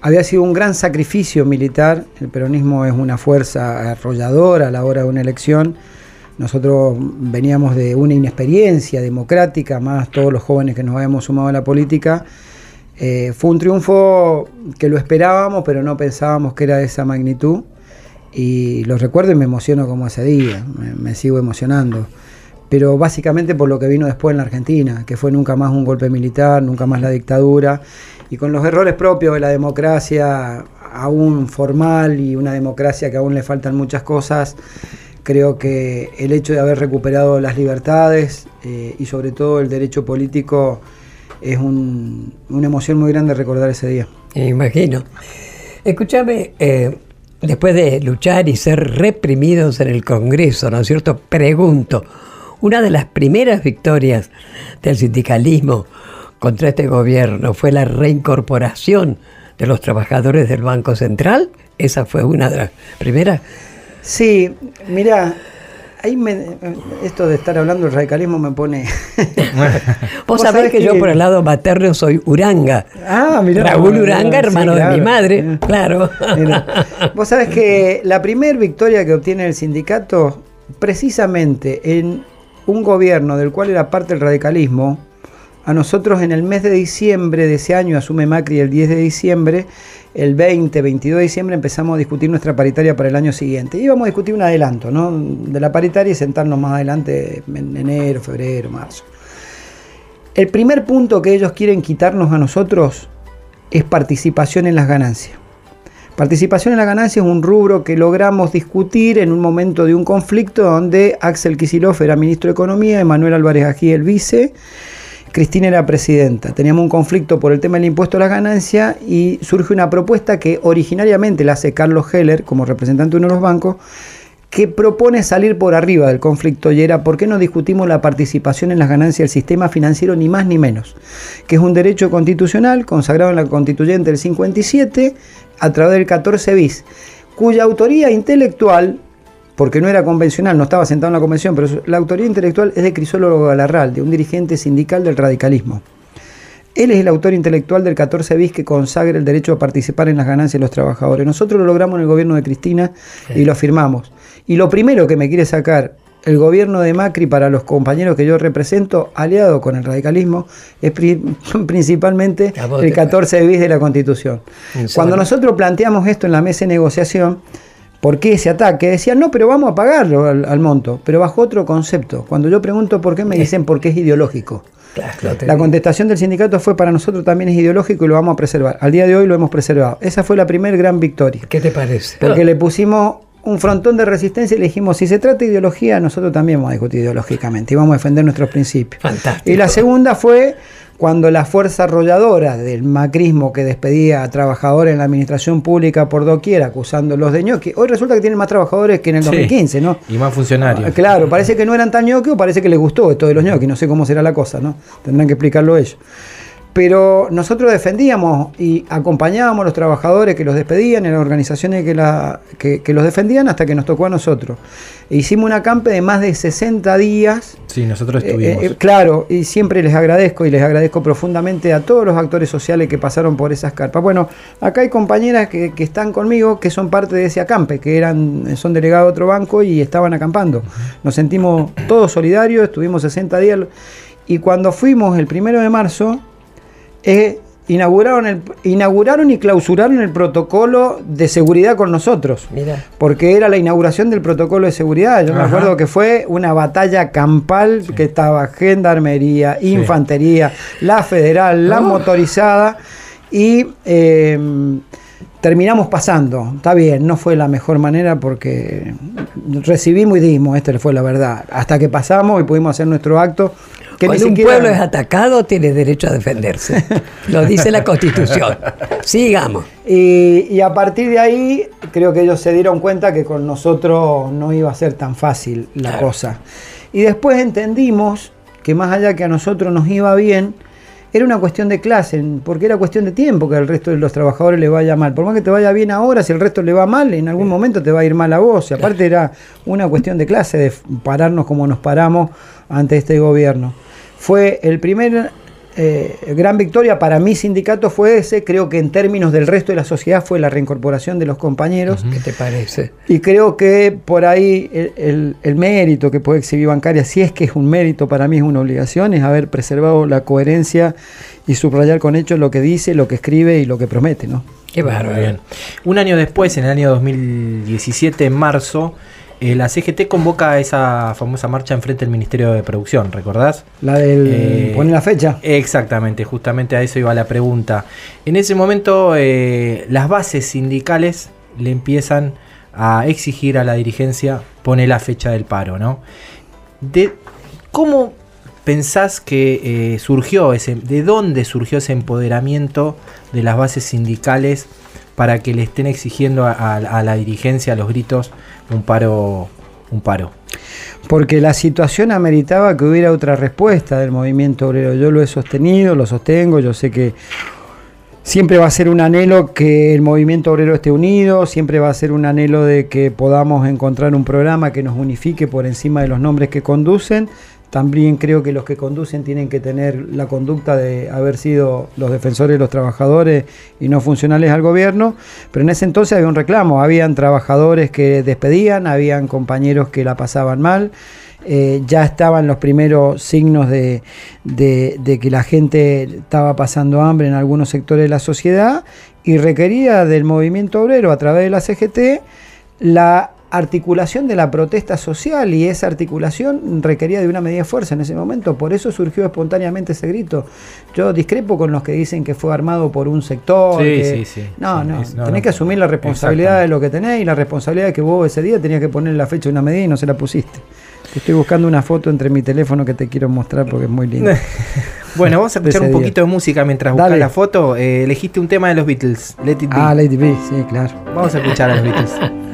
[0.00, 2.04] había sido un gran sacrificio militar.
[2.20, 5.74] El peronismo es una fuerza arrolladora a la hora de una elección.
[6.38, 11.52] Nosotros veníamos de una inexperiencia democrática, más todos los jóvenes que nos habíamos sumado a
[11.52, 12.24] la política.
[12.96, 17.62] Eh, fue un triunfo que lo esperábamos, pero no pensábamos que era de esa magnitud.
[18.32, 22.06] Y lo recuerdo y me emociono como ese día, me, me sigo emocionando.
[22.68, 25.84] Pero básicamente por lo que vino después en la Argentina, que fue nunca más un
[25.84, 27.80] golpe militar, nunca más la dictadura,
[28.30, 33.34] y con los errores propios de la democracia, aún formal y una democracia que aún
[33.34, 34.56] le faltan muchas cosas,
[35.24, 40.04] creo que el hecho de haber recuperado las libertades eh, y sobre todo el derecho
[40.04, 40.80] político
[41.42, 44.06] es un- una emoción muy grande recordar ese día.
[44.36, 45.02] Me imagino.
[45.84, 46.96] Escúchame, eh,
[47.42, 51.18] después de luchar y ser reprimidos en el Congreso, ¿no es cierto?
[51.18, 52.04] Pregunto,
[52.60, 54.30] una de las primeras victorias
[54.82, 55.86] del sindicalismo
[56.38, 59.18] contra este gobierno fue la reincorporación
[59.58, 61.50] de los trabajadores del Banco Central.
[61.78, 63.40] Esa fue una de las primeras.
[64.04, 64.54] Sí,
[64.86, 65.34] mira,
[66.02, 66.58] ahí me-
[67.02, 68.84] esto de estar hablando del radicalismo me pone...
[70.26, 72.84] Vos sabés que, yo por el lado materno soy Uranga.
[73.08, 73.64] Ah, mirá.
[73.64, 74.96] Raúl Uranga, hermano de claro.
[74.96, 76.10] mi madre, claro.
[76.36, 76.66] Mira,
[77.14, 80.42] Vos sabés que la primer victoria que obtiene el sindicato,
[80.78, 82.22] precisamente en
[82.66, 84.98] un gobierno del cual era parte el radicalismo,
[85.64, 88.96] a nosotros en el mes de diciembre de ese año, asume Macri el 10 de
[88.96, 89.66] diciembre,
[90.14, 93.78] el 20, 22 de diciembre empezamos a discutir nuestra paritaria para el año siguiente.
[93.78, 95.10] Íbamos a discutir un adelanto ¿no?
[95.10, 99.04] de la paritaria y sentarnos más adelante en enero, febrero, marzo.
[100.34, 103.08] El primer punto que ellos quieren quitarnos a nosotros
[103.70, 105.38] es participación en las ganancias.
[106.16, 110.04] Participación en la ganancia es un rubro que logramos discutir en un momento de un
[110.04, 114.54] conflicto donde Axel Kicillof era ministro de Economía, Emanuel Álvarez Ají el vice,
[115.34, 116.54] Cristina era presidenta.
[116.54, 120.38] Teníamos un conflicto por el tema del impuesto a la ganancia y surge una propuesta
[120.38, 123.74] que originariamente la hace Carlos Heller como representante de uno de los bancos,
[124.48, 128.70] que propone salir por arriba del conflicto y era por qué no discutimos la participación
[128.70, 130.94] en las ganancias del sistema financiero ni más ni menos,
[131.48, 135.16] que es un derecho constitucional consagrado en la constituyente del 57
[135.58, 136.84] a través del 14 bis,
[137.34, 139.00] cuya autoría intelectual,
[139.56, 142.82] porque no era convencional, no estaba sentado en la convención, pero la autoría intelectual es
[142.82, 145.80] de Crisólogo Galarral, de un dirigente sindical del radicalismo.
[146.74, 150.16] Él es el autor intelectual del 14 bis que consagra el derecho a participar en
[150.16, 151.24] las ganancias de los trabajadores.
[151.24, 152.90] Nosotros lo logramos en el gobierno de Cristina
[153.32, 154.10] y lo firmamos.
[154.48, 158.26] Y lo primero que me quiere sacar el gobierno de Macri para los compañeros que
[158.26, 160.48] yo represento, aliado con el radicalismo,
[160.82, 161.22] es pri-
[161.66, 162.52] principalmente
[162.86, 164.40] el te- 14 bis de la Constitución.
[164.94, 167.38] Cuando nosotros planteamos esto en la mesa de negociación,
[168.04, 168.90] ¿Por qué ese ataque?
[168.90, 172.26] Decían, no, pero vamos a pagarlo al, al monto, pero bajo otro concepto.
[172.28, 174.62] Cuando yo pregunto por qué, me dicen porque es ideológico.
[174.92, 178.36] Claro, La contestación del sindicato fue para nosotros también es ideológico y lo vamos a
[178.36, 178.76] preservar.
[178.82, 179.96] Al día de hoy lo hemos preservado.
[180.02, 181.44] Esa fue la primera gran victoria.
[181.48, 182.18] ¿Qué te parece?
[182.20, 185.98] Porque le pusimos un frontón de resistencia y le dijimos, si se trata de ideología,
[185.98, 189.00] nosotros también vamos a discutir ideológicamente y vamos a defender nuestros principios.
[189.00, 189.50] Fantástico.
[189.50, 190.56] Y la segunda fue
[190.96, 196.24] cuando la fuerza arrolladora del macrismo que despedía a trabajadores en la administración pública por
[196.24, 199.28] doquier acusándolos de ñoqui, hoy resulta que tienen más trabajadores que en el Sí.
[199.30, 199.98] 2015, ¿no?
[200.08, 200.88] Y más funcionarios.
[200.88, 203.34] Ah, Claro, parece que no eran tan ñoqui o parece que les gustó esto de
[203.34, 204.76] los ñoquis, no sé cómo será la cosa, ¿no?
[205.04, 205.98] Tendrán que explicarlo ellos.
[206.74, 211.94] Pero nosotros defendíamos y acompañábamos a los trabajadores que los despedían en las organizaciones que,
[211.94, 214.58] la- que- que los defendían hasta que nos tocó a nosotros.
[215.08, 218.64] E hicimos una campe de más de 60 días Sí, nosotros eh, estuvimos.
[218.64, 222.88] eh, claro, y siempre les agradezco y les agradezco profundamente a todos los actores sociales
[222.88, 224.02] que pasaron por esas carpas.
[224.02, 224.28] Bueno,
[224.60, 228.56] acá hay compañeras que, que están conmigo que son parte de ese acampe, que eran,
[228.56, 230.64] son delegados de otro banco y estaban acampando.
[231.04, 233.60] Nos sentimos todos solidarios, estuvimos 60 días
[234.26, 236.18] y cuando fuimos el primero de marzo,
[237.04, 242.84] eh, inauguraron, el, inauguraron y clausuraron el protocolo de seguridad con nosotros Mira.
[242.98, 245.26] porque era la inauguración del protocolo de seguridad.
[245.26, 251.80] Yo me acuerdo que fue una batalla campal que estaba gendarmería, infantería, la federal, la
[251.80, 252.76] motorizada
[253.30, 254.38] y eh,
[255.44, 256.52] terminamos pasando.
[256.56, 258.94] Está bien, no fue la mejor manera porque
[259.62, 261.44] recibimos y dimos, esta fue la verdad.
[261.50, 263.54] Hasta que pasamos y pudimos hacer nuestro acto.
[263.98, 266.84] Que Cuando ni un siquiera- pueblo es atacado, tiene derecho a defenderse.
[267.28, 268.56] Lo dice la Constitución.
[269.02, 269.64] Sigamos.
[269.86, 274.32] Y, y a partir de ahí, creo que ellos se dieron cuenta que con nosotros
[274.32, 276.06] no iba a ser tan fácil la Claro.
[276.08, 276.38] cosa.
[276.92, 280.54] Y después entendimos que más allá que a nosotros nos iba bien,
[281.12, 284.10] era una cuestión de clase, porque era cuestión de tiempo que al resto de los
[284.12, 285.14] trabajadores le vaya mal.
[285.14, 287.46] Por más que te vaya bien ahora, si el resto le va mal, en algún
[287.46, 288.68] momento te va a ir mal a vos.
[288.72, 289.30] Y aparte era
[289.64, 290.72] una cuestión de clase, de
[291.04, 292.30] pararnos como nos paramos
[292.68, 293.74] ante este gobierno.
[294.18, 295.30] Fue el primer
[295.76, 299.76] eh, gran victoria para mi sindicato fue ese, creo que en términos del resto de
[299.76, 302.06] la sociedad fue la reincorporación de los compañeros.
[302.12, 302.92] ¿Qué te parece?
[303.08, 307.32] Y creo que por ahí el, el- el mérito que puede exhibir Bancaria, si es
[307.32, 310.94] que es un mérito, para mí es una obligación, es haber preservado la coherencia
[311.48, 314.44] y subrayar con hechos lo que dice, lo que escribe y lo que promete, ¿no?
[314.72, 315.18] Qué bárbaro.
[315.20, 315.38] bien.
[315.84, 318.94] Un año después, en el año 2017, en marzo,
[319.50, 323.64] eh, la CGT convoca esa famosa marcha enfrente del Ministerio de Producción, ¿recordás?
[323.82, 325.38] La del Eh, pone la fecha.
[325.42, 327.84] Exactamente, justamente a eso iba la pregunta.
[328.24, 331.28] En ese momento eh, las bases sindicales
[331.58, 332.32] le empiezan
[332.72, 336.00] a exigir a la dirigencia pone la fecha del paro, ¿no?
[336.80, 337.12] De,
[337.70, 338.12] ¿Cómo
[338.64, 342.96] pensás que surgió ese, de dónde surgió ese empoderamiento
[343.32, 344.66] de las bases sindicales
[345.16, 348.30] para que le estén exigiendo a, a- a la dirigencia a los gritos
[348.70, 349.48] un paro,
[349.90, 350.30] un paro?
[351.08, 354.94] Porque la situación ameritaba que hubiera otra respuesta del movimiento obrero.
[354.94, 357.14] Yo lo he sostenido, lo sostengo, yo sé que
[358.22, 361.94] siempre va a ser un anhelo que el movimiento obrero esté unido, siempre va a
[361.94, 366.08] ser un anhelo de que podamos encontrar un programa que nos unifique por encima de
[366.08, 367.28] los nombres que conducen.
[367.70, 372.10] También creo que los que conducen tienen que tener la conducta de haber sido los
[372.12, 373.44] defensores de los trabajadores
[373.80, 375.16] y no funcionales al gobierno,
[375.50, 380.16] pero en ese entonces había un reclamo, habían trabajadores que despedían, habían compañeros que la
[380.16, 380.92] pasaban mal,
[381.46, 384.02] eh, ya estaban los primeros signos de,
[384.44, 388.84] de- de que la gente estaba pasando hambre en algunos sectores de la sociedad
[389.24, 392.22] y requería del movimiento obrero a través de la CGT
[392.78, 397.94] la articulación de la protesta social y esa articulación requería de una medida de fuerza
[397.94, 400.46] en ese momento, por eso surgió espontáneamente ese grito.
[400.94, 403.78] Yo discrepo con los que dicen que fue armado por un sector.
[403.82, 404.46] Sí, que- sí, sí.
[404.58, 405.42] No, no, es- no, tenés no.
[405.42, 408.42] que asumir la responsabilidad de lo que tenés y la responsabilidad de que vos ese
[408.42, 410.58] día tenías que poner la fecha de una medida y no se la pusiste.
[411.14, 414.36] Estoy buscando una foto entre mi teléfono que te quiero mostrar porque es muy linda.
[415.16, 415.96] Bueno, vamos a escuchar un día.
[415.96, 417.20] poquito de música mientras buscas Dale.
[417.20, 417.76] la foto.
[417.76, 419.66] Eh, elegiste un tema de los Beatles, Let It Be.
[419.70, 420.92] Ah, Lady B, sí, claro.
[421.14, 422.10] Vamos a escuchar a los Beatles.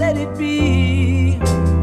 [0.00, 1.79] let it be.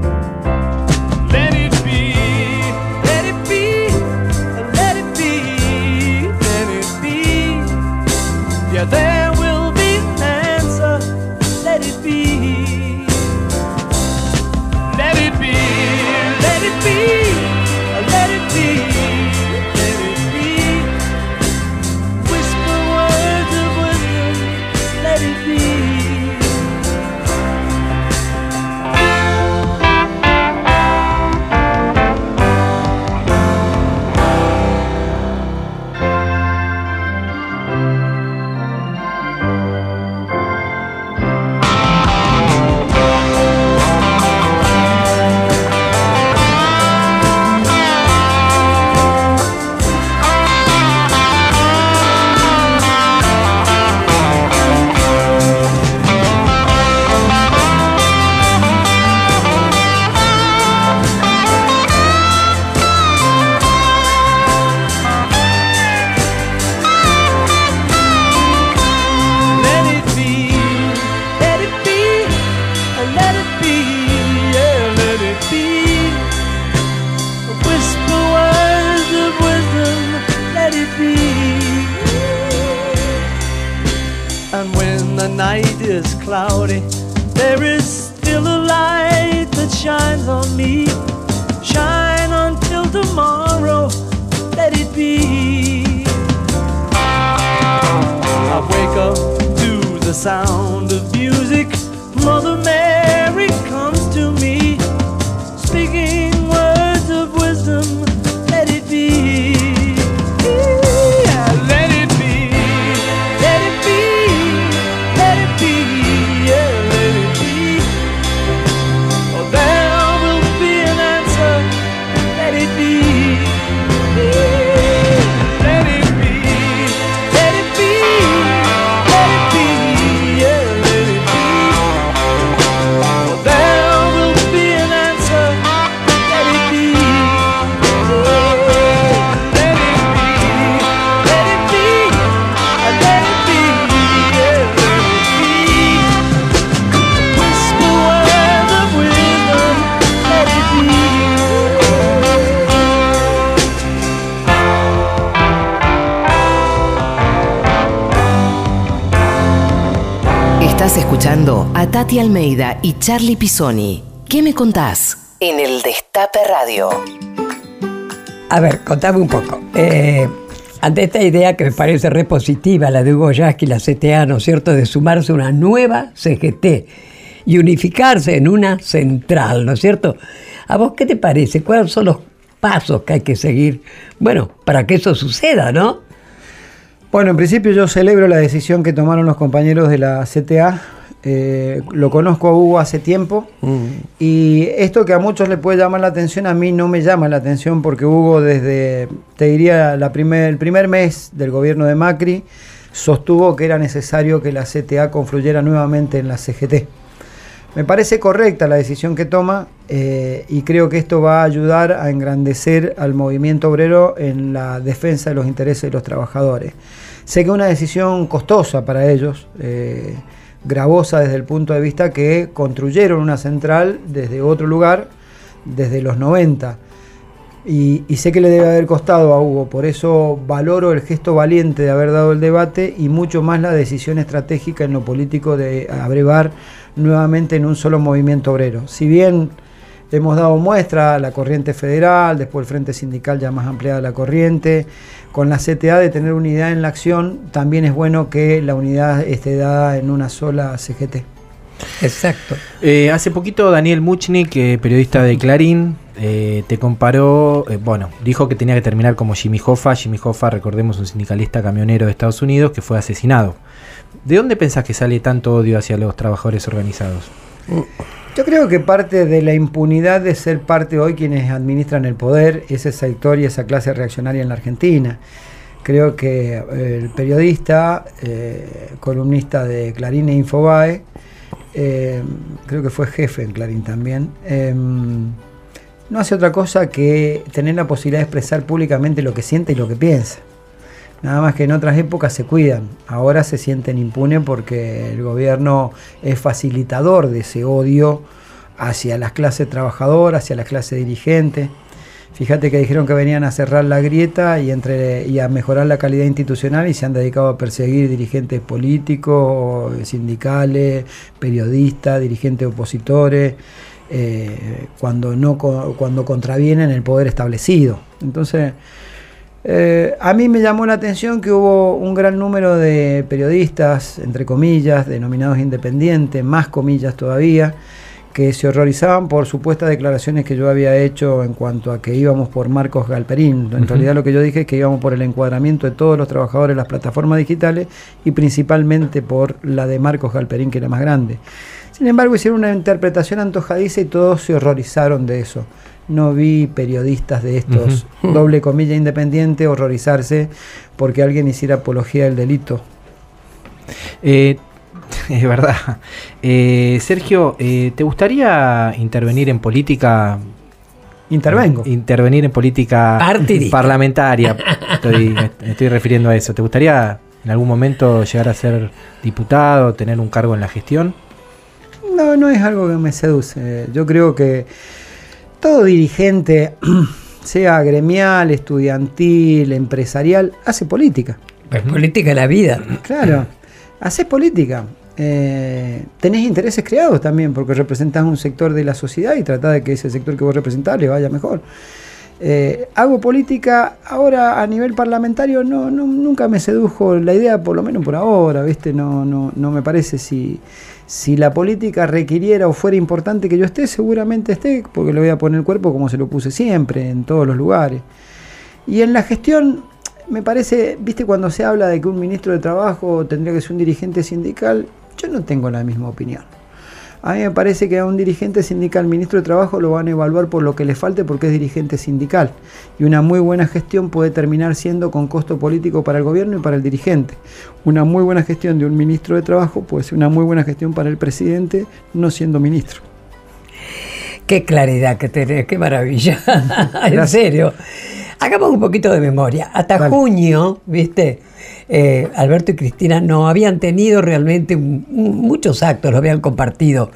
[162.28, 164.04] Almeida y Charlie Pisoni.
[164.28, 165.38] ¿Qué me contás?
[165.40, 166.90] En el Destape Radio.
[168.50, 169.62] A ver, contame un poco.
[169.74, 170.28] Eh,
[170.82, 174.38] ante esta idea que me parece re positiva, la de Hugo Yasky, la CTA, ¿no
[174.38, 176.66] es cierto?, de sumarse a una nueva CGT
[177.46, 180.18] y unificarse en una central, ¿no es cierto?
[180.68, 181.64] ¿A vos qué te parece?
[181.64, 182.18] ¿Cuáles son los
[182.60, 183.84] pasos que hay que seguir?
[184.20, 186.02] Bueno, para que eso suceda, ¿no?
[187.10, 190.97] Bueno, en principio yo celebro la decisión que tomaron los compañeros de la CTA.
[191.24, 193.48] Eh, lo conozco a Hugo hace tiempo
[194.20, 197.28] y esto que a muchos le puede llamar la atención, a mí no me llama
[197.28, 201.96] la atención porque Hugo desde, te diría, la primer, el primer mes del gobierno de
[201.96, 202.44] Macri
[202.92, 206.88] sostuvo que era necesario que la CTA confluyera nuevamente en la CGT.
[207.76, 211.92] Me parece correcta la decisión que toma eh, y creo que esto va a ayudar
[211.92, 216.74] a engrandecer al movimiento obrero en la defensa de los intereses de los trabajadores.
[217.24, 220.16] Sé que es una decisión costosa para ellos, eh,
[220.68, 225.10] gravosa desde el punto de vista que construyeron una central desde otro lugar,
[225.66, 226.78] desde los 90.
[227.66, 231.36] Y, y sé que le debe haber costado a Hugo, por eso valoro el gesto
[231.36, 235.58] valiente de haber dado el debate y mucho más la decisión estratégica en lo político
[235.58, 236.52] de abrevar
[236.96, 238.88] nuevamente en un solo movimiento obrero.
[238.88, 239.50] Si bien
[240.12, 244.86] hemos dado muestra la corriente federal, después el Frente Sindical ya más ampliada la corriente,
[245.32, 249.22] con la CTA de tener unidad en la acción, también es bueno que la unidad
[249.22, 251.24] esté dada en una sola CGT.
[252.02, 252.56] Exacto.
[252.82, 258.50] Eh, hace poquito Daniel Muchnik, eh, periodista de Clarín, eh, te comparó, eh, bueno, dijo
[258.50, 259.96] que tenía que terminar como Jimmy Hoffa.
[259.96, 263.56] Jimmy Hoffa, recordemos, un sindicalista camionero de Estados Unidos que fue asesinado.
[264.26, 267.26] ¿De dónde pensás que sale tanto odio hacia los trabajadores organizados?
[268.38, 272.66] Yo creo que parte de la impunidad de ser parte hoy quienes administran el poder
[272.70, 275.18] es ese sector y esa clase reaccionaria en la Argentina.
[275.82, 281.02] Creo que eh, el periodista, eh, columnista de Clarín e Infobae,
[281.74, 282.22] eh,
[282.68, 285.32] creo que fue jefe en Clarín también, em,
[286.12, 289.76] no hace otra cosa que tener la posibilidad de expresar públicamente lo que siente y
[289.76, 290.42] lo que piensa.
[291.22, 295.92] Nada más que en otras épocas se cuidan, ahora se sienten impunes porque el gobierno
[296.22, 298.22] es facilitador de ese odio
[298.78, 301.70] hacia las clases trabajadoras, hacia las clases dirigentes.
[302.34, 305.98] Fíjate que dijeron que venían a cerrar la grieta y, entre, y a mejorar la
[305.98, 311.06] calidad institucional y se han dedicado a perseguir dirigentes políticos, sindicales,
[311.40, 313.56] periodistas, dirigentes opositores,
[314.12, 318.00] eh, cuando, no, cuando contravienen el poder establecido.
[318.22, 318.74] Entonces,
[319.70, 324.46] eh, a mí me llamó la atención que hubo un gran número de periodistas, entre
[324.46, 327.76] comillas, denominados independientes, más comillas todavía,
[328.32, 332.48] que se horrorizaban por supuestas declaraciones que yo había hecho en cuanto a que íbamos
[332.48, 333.70] por Marcos Galperín.
[333.74, 336.30] En realidad lo que yo dije es que íbamos por el encuadramiento de todos los
[336.30, 337.88] trabajadores de las plataformas digitales
[338.24, 341.40] y principalmente por la de Marcos Galperín, que era más grande.
[341.92, 345.66] Sin embargo, hicieron una interpretación antojadiza y todos se horrorizaron de eso.
[346.08, 350.50] No vi periodistas de estos, doble comilla independiente, horrorizarse
[350.96, 352.82] porque alguien hiciera apología del delito.
[354.24, 354.58] Eh,
[355.30, 355.98] es verdad.
[356.42, 360.40] Eh, Sergio, eh, ¿te gustaría intervenir en política?
[361.30, 361.84] Intervengo.
[361.86, 363.78] Intervenir en política Partidista.
[363.78, 364.56] parlamentaria.
[364.94, 366.54] Estoy, me estoy refiriendo a eso.
[366.54, 368.92] ¿Te gustaría en algún momento llegar a ser
[369.22, 371.14] diputado, tener un cargo en la gestión?
[372.16, 373.88] No, no es algo que me seduce.
[373.94, 374.66] Yo creo que
[375.60, 376.76] todo dirigente,
[377.44, 381.38] sea gremial, estudiantil, empresarial, hace política.
[381.72, 382.82] Es política la vida.
[383.04, 383.46] Claro,
[384.00, 384.86] haces política.
[385.20, 389.84] Eh, tenés intereses creados también, porque representás un sector de la sociedad y tratás de
[389.84, 391.62] que ese sector que vos representás le vaya mejor.
[392.40, 397.76] Eh, hago política ahora a nivel parlamentario, no, no, nunca me sedujo la idea, por
[397.76, 398.94] lo menos por ahora, ¿viste?
[398.94, 400.60] No, no, no me parece si,
[401.08, 405.30] si la política requiriera o fuera importante que yo esté, seguramente esté, porque le voy
[405.30, 408.02] a poner el cuerpo como se lo puse siempre, en todos los lugares.
[408.86, 409.84] Y en la gestión,
[410.30, 413.72] me parece, viste, cuando se habla de que un ministro de Trabajo tendría que ser
[413.72, 414.86] un dirigente sindical,
[415.18, 416.44] yo no tengo la misma opinión.
[417.22, 420.12] A mí me parece que a un dirigente sindical, ministro de Trabajo, lo van a
[420.12, 422.52] evaluar por lo que le falte porque es dirigente sindical.
[423.00, 426.62] Y una muy buena gestión puede terminar siendo con costo político para el gobierno y
[426.62, 427.34] para el dirigente.
[427.86, 430.94] Una muy buena gestión de un ministro de Trabajo puede ser una muy buena gestión
[430.94, 433.02] para el presidente no siendo ministro.
[434.46, 436.40] Qué claridad que tenés, qué maravilla.
[437.06, 437.74] en serio.
[438.40, 439.70] Hagamos un poquito de memoria.
[439.74, 440.10] Hasta Dale.
[440.10, 441.40] junio, ¿viste?
[441.90, 447.12] Eh, Alberto y Cristina no habían tenido realmente un- un- muchos actos, lo habían compartido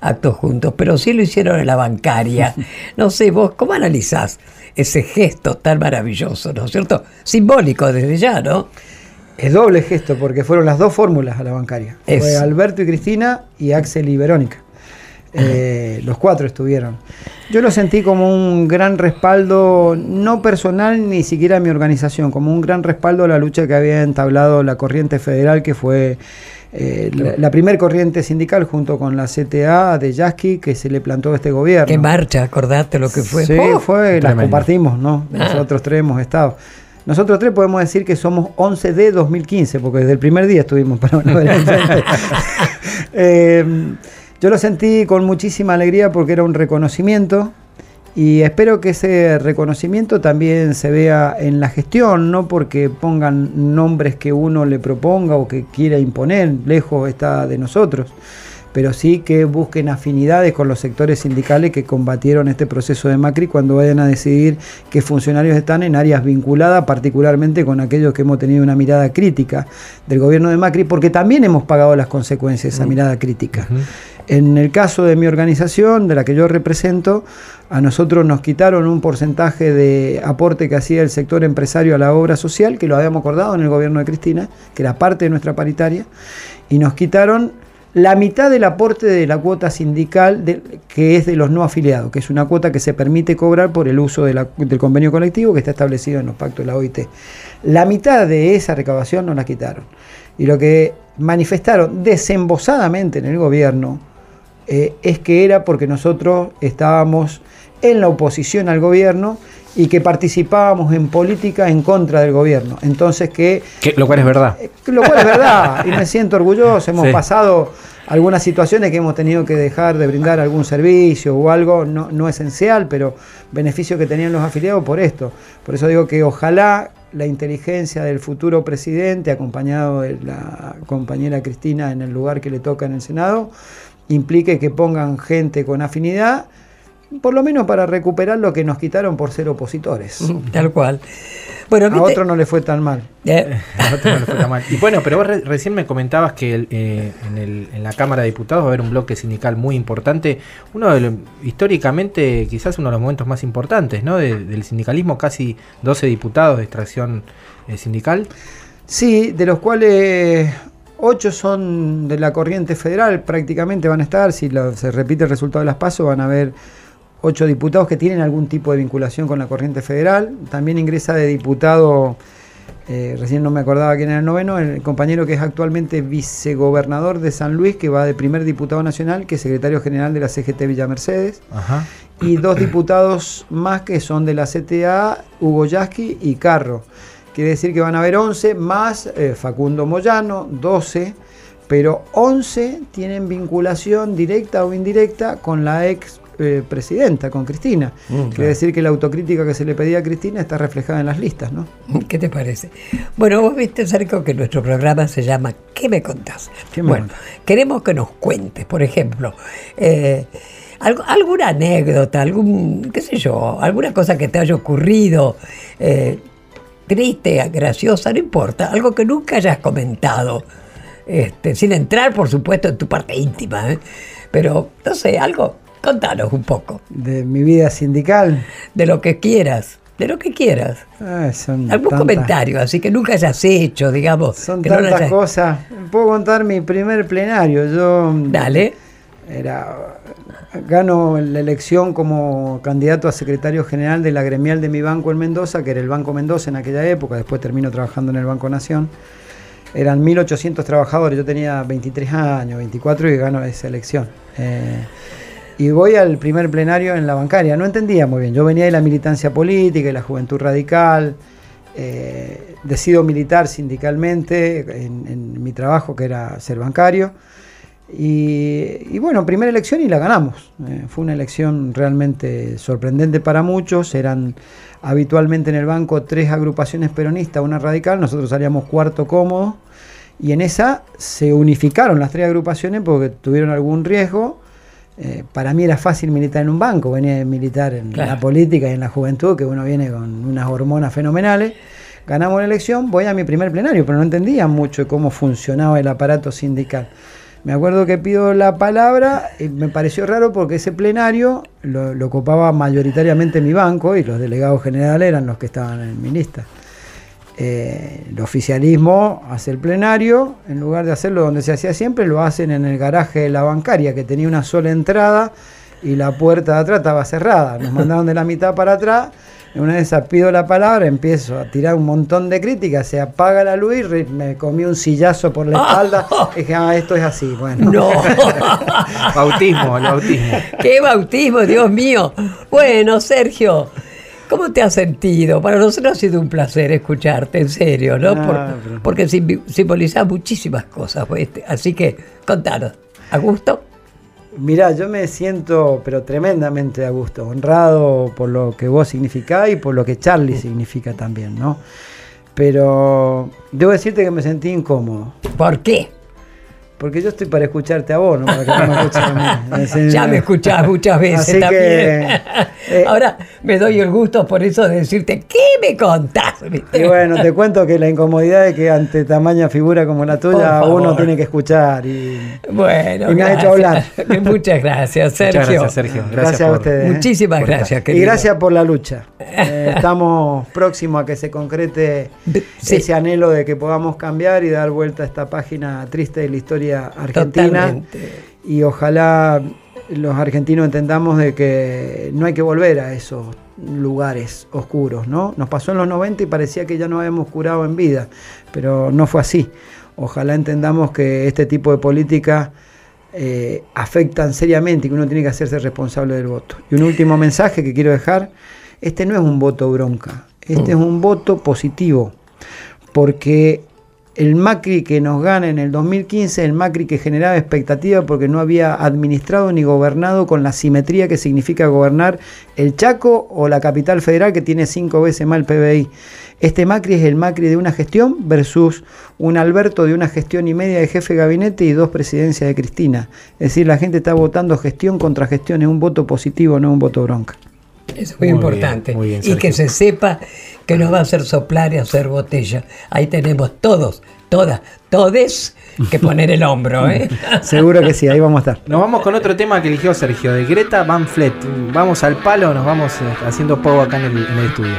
[0.00, 2.54] actos juntos, pero sí lo hicieron en la bancaria.
[2.96, 4.38] No sé, vos, ¿cómo analizás
[4.76, 7.02] ese gesto tan maravilloso, ¿no es cierto?
[7.24, 8.68] Simbólico desde ya, ¿no?
[9.36, 11.96] Es doble gesto porque fueron las dos fórmulas a la bancaria.
[12.06, 12.36] Fue.
[12.36, 14.58] Alberto y Cristina y Axel y Verónica.
[15.32, 16.96] Eh, los cuatro estuvieron.
[17.50, 22.52] Yo lo sentí como un gran respaldo, no personal ni siquiera a mi organización, como
[22.52, 26.18] un gran respaldo a la lucha que había entablado la corriente federal, que fue
[26.72, 31.00] eh, la, la primer corriente sindical junto con la CTA de Yasky que se le
[31.00, 31.86] plantó a este gobierno.
[31.86, 33.44] Qué marcha, acordate lo que fue.
[33.44, 33.80] Sí, ¡Oh!
[33.80, 34.42] fue, las Tremendo.
[34.42, 35.26] compartimos, ¿no?
[35.30, 36.56] Nosotros tres hemos estado.
[37.06, 40.98] Nosotros tres podemos decir que somos 11 de 2015, porque desde el primer día estuvimos
[40.98, 41.40] para una.
[43.12, 43.64] Eh,
[44.40, 47.52] yo lo sentí con muchísima alegría porque era un reconocimiento
[48.16, 54.16] y espero que ese reconocimiento también se vea en la gestión, no porque pongan nombres
[54.16, 58.12] que uno le proponga o que quiera imponer, lejos está de nosotros,
[58.72, 63.46] pero sí que busquen afinidades con los sectores sindicales que combatieron este proceso de Macri
[63.46, 64.58] cuando vayan a decidir
[64.90, 69.66] qué funcionarios están en áreas vinculadas, particularmente con aquellos que hemos tenido una mirada crítica
[70.06, 73.66] del gobierno de Macri, porque también hemos pagado las consecuencias de esa mirada crítica.
[74.28, 77.24] En el caso de mi organización, de la que yo represento,
[77.68, 82.14] a nosotros nos quitaron un porcentaje de aporte que hacía el sector empresario a la
[82.14, 85.30] obra social, que lo habíamos acordado en el gobierno de Cristina, que era parte de
[85.30, 86.04] nuestra paritaria,
[86.68, 87.52] y nos quitaron
[87.94, 92.20] la mitad del aporte de la cuota sindical que es de los no afiliados, que
[92.20, 94.46] es una cuota que se permite cobrar por el uso del
[94.78, 97.00] convenio colectivo que está establecido en los pactos de la OIT.
[97.64, 99.84] La mitad de esa recaudación nos la quitaron.
[100.38, 103.98] Y lo que manifestaron desembosadamente en el gobierno
[104.66, 107.42] eh, es que era porque nosotros estábamos
[107.82, 109.38] en la oposición al gobierno
[109.76, 112.76] y que participábamos en política en contra del gobierno.
[112.82, 114.56] Entonces que Que- lo cual es verdad.
[114.86, 116.90] lo cual es verdad, y me siento orgulloso.
[116.90, 117.12] Hemos Sí.
[117.12, 117.72] pasado
[118.08, 122.28] algunas situaciones que hemos tenido que dejar de brindar algún servicio o algo no, no
[122.28, 123.14] esencial, pero
[123.52, 125.30] beneficio que tenían los afiliados por esto.
[125.64, 131.92] Por eso digo que ojalá la inteligencia del futuro presidente, acompañado de la compañera Cristina
[131.92, 133.50] en el lugar que le toca en el Senado,
[134.08, 136.46] implique que pongan gente con afinidad,
[137.20, 140.24] por lo menos para recuperar lo que nos quitaron por ser opositores.
[140.52, 141.00] Tal cual.
[141.68, 143.00] Bueno, A otro no le fue tan mal.
[143.24, 143.60] Eh,
[143.92, 144.62] No te- no le fue tan mal.
[144.70, 147.92] Y bueno, pero vos re- recién me comentabas que el, eh, en, el- en la
[147.92, 150.40] Cámara de Diputados va a haber un bloque sindical muy importante.
[150.74, 151.12] Uno de los,
[151.44, 154.16] históricamente, quizás uno de los momentos más importantes, ¿no?
[154.16, 157.22] De- del sindicalismo, casi 12 diputados de extracción
[157.68, 158.26] eh, sindical.
[158.86, 160.52] Sí, de los cuales
[160.98, 165.30] ocho son de la corriente federal, prácticamente van a estar, si lo- se repite el
[165.30, 166.52] resultado de las pasos, van a haber
[167.22, 170.36] ocho diputados que tienen algún tipo de vinculación con la corriente federal.
[170.50, 172.16] También ingresa de diputado,
[172.88, 177.20] eh, recién no me acordaba quién era el noveno, el compañero que es actualmente vicegobernador
[177.20, 180.28] de San Luis, que va de primer diputado nacional, que es secretario general de la
[180.28, 181.86] CGT Villa Mercedes Ajá.
[182.20, 186.82] y dos diputados más que son de la CTA, Hugo Yasky y Carro.
[187.34, 191.14] Quiere decir que van a haber 11 más eh, Facundo Moyano, 12,
[191.68, 197.92] pero 11 tienen vinculación directa o indirecta con la ex eh, presidenta, con Cristina.
[198.30, 201.18] Quiere decir que la autocrítica que se le pedía a Cristina está reflejada en las
[201.18, 201.66] listas, ¿no?
[202.08, 202.70] ¿Qué te parece?
[203.16, 206.50] Bueno, vos viste, Sergio, que nuestro programa se llama ¿Qué me contás?
[206.72, 207.08] ¿Qué bueno,
[207.44, 209.34] queremos que nos cuentes, por ejemplo,
[209.76, 210.24] eh,
[210.80, 215.36] algo- alguna anécdota, algún, qué sé yo, alguna cosa que te haya ocurrido,
[215.78, 216.18] eh,
[216.86, 220.42] triste, graciosa, no importa, algo que nunca hayas comentado,
[221.06, 223.78] este, sin entrar, por supuesto, en tu parte íntima, ¿eh?
[224.30, 228.44] pero, no sé, algo, contanos un poco, De mi vida sindical.
[228.74, 230.78] de lo que quieras, de lo que quieras.
[231.00, 234.36] Ay, son Algún tantas- comentario, así que nunca hayas hecho, digamos.
[234.36, 235.58] Son que no tantas hayas- cosas.
[235.90, 237.66] Puedo contar mi primer plenario.
[237.66, 238.74] Yo Dale.
[239.28, 239.96] era
[240.68, 245.18] gano la elección como candidato a secretario general de la gremial de mi banco en
[245.18, 248.48] Mendoza, que era el Banco Mendoza en aquella época, después termino trabajando en el Banco
[248.48, 248.88] Nación.
[249.72, 254.08] Eran 1800 trabajadores, yo tenía 23 años, 24 y gano esa elección.
[254.36, 254.84] Eh,
[255.60, 258.70] y voy al primer plenario en la bancaria, no entendía muy bien, yo venía de
[258.70, 261.16] la militancia política y la juventud radical,
[261.76, 267.12] eh, decido militar sindicalmente en, mi trabajo que era ser bancario.
[267.92, 270.50] Y, y bueno, primera elección y la ganamos.
[270.66, 273.94] Eh, fue una elección realmente sorprendente para muchos.
[273.94, 274.34] Eran
[274.80, 278.00] habitualmente en el banco tres agrupaciones peronistas, una radical.
[278.00, 279.58] Nosotros salíamos cuarto cómodo.
[280.18, 284.39] Y en esa se unificaron las tres agrupaciones porque tuvieron algún riesgo.
[285.02, 288.10] Eh, para mí era fácil militar en un banco, venía de militar en Claro.
[288.12, 291.54] la política y en la juventud, que uno viene con unas hormonas fenomenales.
[292.06, 295.88] Ganamos la elección, voy a mi primer plenario, pero no entendía mucho cómo funcionaba el
[295.88, 296.88] aparato sindical.
[297.44, 302.06] Me acuerdo que pido la palabra y me pareció raro porque ese plenario lo, lo
[302.06, 306.44] ocupaba mayoritariamente mi banco y los delegados generales eran los que estaban en mi lista.
[307.42, 312.20] Eh, el oficialismo hace el plenario, en lugar de hacerlo donde se hacía siempre, lo
[312.20, 315.32] hacen en el garaje de la bancaria, que tenía una sola entrada
[315.82, 317.56] y la puerta de atrás estaba cerrada.
[317.56, 319.08] Nos mandaron de la mitad para atrás.
[319.54, 323.56] Una esas pido la palabra, empiezo a tirar un montón de críticas, se apaga la
[323.56, 326.06] luz y me comí un sillazo por la espalda.
[326.36, 327.34] Y dije, ah, esto es así.
[327.40, 327.90] Bueno, No.
[329.14, 330.38] Bautismo, el bautismo.
[330.60, 332.12] ¡Qué bautismo, Dios mío!
[332.50, 333.70] Bueno, Sergio,
[334.30, 335.42] ¿cómo te has sentido?
[335.42, 338.10] Para nosotros ha sido un placer escucharte, en serio, ¿no?
[338.16, 341.04] Ah, Por- porque sim- simbolizás muchísimas cosas.
[341.06, 342.72] pues, este, Así que, contanos.
[343.10, 343.64] ¿A gusto?
[344.38, 349.56] Mirá, yo me siento, pero tremendamente a gusto, honrado por lo que vos significás y
[349.56, 351.58] por lo que Charlie significa también, ¿no?
[352.34, 355.88] Pero debo decirte que me sentí incómodo, ¿Por qué?
[356.80, 359.90] Porque yo estoy para escucharte a vos, no para que no me escuches a mí.
[359.90, 361.62] Ya me escuchás muchas veces Así que, también.
[362.70, 366.36] eh, Ahora me doy el gusto por eso de decirte, ¿qué me contás?
[366.72, 370.62] Y bueno, te cuento que la incomodidad es que ante tamaña figura como la tuya
[370.64, 372.18] uno tiene que escuchar y
[372.50, 374.08] Bueno, Y me has hecho gracias.
[374.22, 375.40] Muchas gracias, Sergio.
[375.40, 376.02] Muchas gracias, Sergio.
[376.10, 376.86] Gracias, Gracias, a ustedes.
[376.86, 376.92] ¿eh?
[376.94, 377.80] Muchísimas gracias, estar.
[377.80, 378.06] Y querido.
[378.06, 379.04] gracias por la lucha.
[379.32, 382.10] Eh, estamos próximos a que se concrete
[382.60, 382.76] Sí.
[382.76, 386.36] ese anhelo de que podamos cambiar y dar vuelta a esta página triste de la
[386.36, 387.60] historia argentina.
[387.60, 387.98] Totalmente.
[388.44, 389.42] Y ojalá
[389.90, 393.26] los argentinos entendamos de que no hay que volver a esos
[393.62, 395.34] lugares oscuros, ¿no?
[395.36, 398.08] Nos pasó en los 90 y parecía que ya nos habíamos curado en vida,
[398.52, 399.50] pero no fue así.
[399.96, 402.50] Ojalá entendamos que este tipo de políticas
[403.12, 406.56] eh, afectan seriamente y que uno tiene que hacerse responsable del voto.
[406.70, 408.30] Y un último mensaje que quiero dejar,
[408.80, 412.12] este no es un voto bronca, este es un voto positivo,
[412.92, 413.62] porque
[414.16, 418.40] el Macri que nos gana en el 2015, el Macri que generaba expectativa porque no
[418.40, 422.18] había administrado ni gobernado con la simetría que significa gobernar
[422.56, 425.88] el Chaco o la capital federal que tiene cinco veces más el PBI.
[426.40, 428.82] Este Macri es el Macri de una gestión versus
[429.18, 432.54] un Alberto de una gestión y media de jefe de gabinete y dos presidencias de
[432.54, 433.08] Cristina.
[433.38, 436.78] Es decir, la gente está votando gestión contra gestión, es un voto positivo, no un
[436.78, 437.36] voto bronca.
[437.96, 438.92] Eso es muy, Muy importante.
[438.92, 440.20] bien, muy bien, y que se sepa
[440.66, 442.64] que no va a hacer soplar y hacer botella.
[442.90, 445.56] Ahí tenemos todos, todas, todes
[445.90, 446.88] que poner el hombro.
[446.88, 447.08] ¿eh?
[447.42, 448.68] Seguro que sí, ahí vamos a estar.
[448.68, 451.34] Nos vamos con otro tema que eligió Sergio, de Greta Van Fleet.
[451.72, 454.74] Vamos al palo, nos vamos eh, haciendo poco acá en el, en el estudio.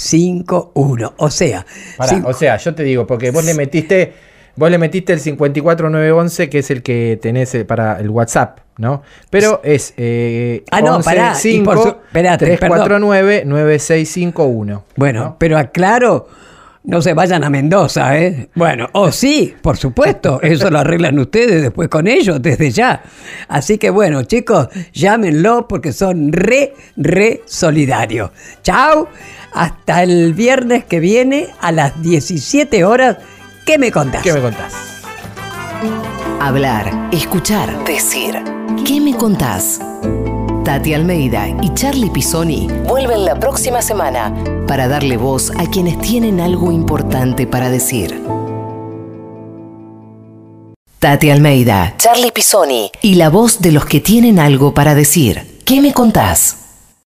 [0.00, 1.14] 51.
[1.18, 4.12] O sea, Pará, o sea, yo te digo, porque vos le metiste,
[4.56, 9.02] vos le metiste el 54911, que es el que tenés eh, para el WhatsApp, ¿no?
[9.28, 14.84] Pero es eh, Ah, no, 11 pará, y 5 por su- espérate, 349 9651.
[14.96, 15.36] bueno, ¿no?
[15.38, 16.28] pero aclaro,
[16.82, 18.48] no se vayan a Mendoza, ¿eh?
[18.54, 23.02] Bueno, o sí, por supuesto, eso lo arreglan ustedes después con ellos, desde ya.
[23.48, 28.30] Así que bueno, chicos, llámenlo porque son re, re solidarios.
[28.62, 29.08] Chao,
[29.52, 33.18] hasta el viernes que viene a las 17 horas.
[33.66, 34.22] ¿Qué me contás?
[34.22, 34.74] ¿Qué me contás?
[36.40, 38.42] Hablar, escuchar, decir.
[38.86, 39.80] ¿Qué me contás?
[40.64, 44.32] Tati Almeida y Charlie Pisoni vuelven la próxima semana
[44.66, 48.22] para darle voz a quienes tienen algo importante para decir.
[51.00, 55.60] Tati Almeida, Charlie Pisoni y la voz de los que tienen algo para decir.
[55.64, 56.59] ¿Qué me contás?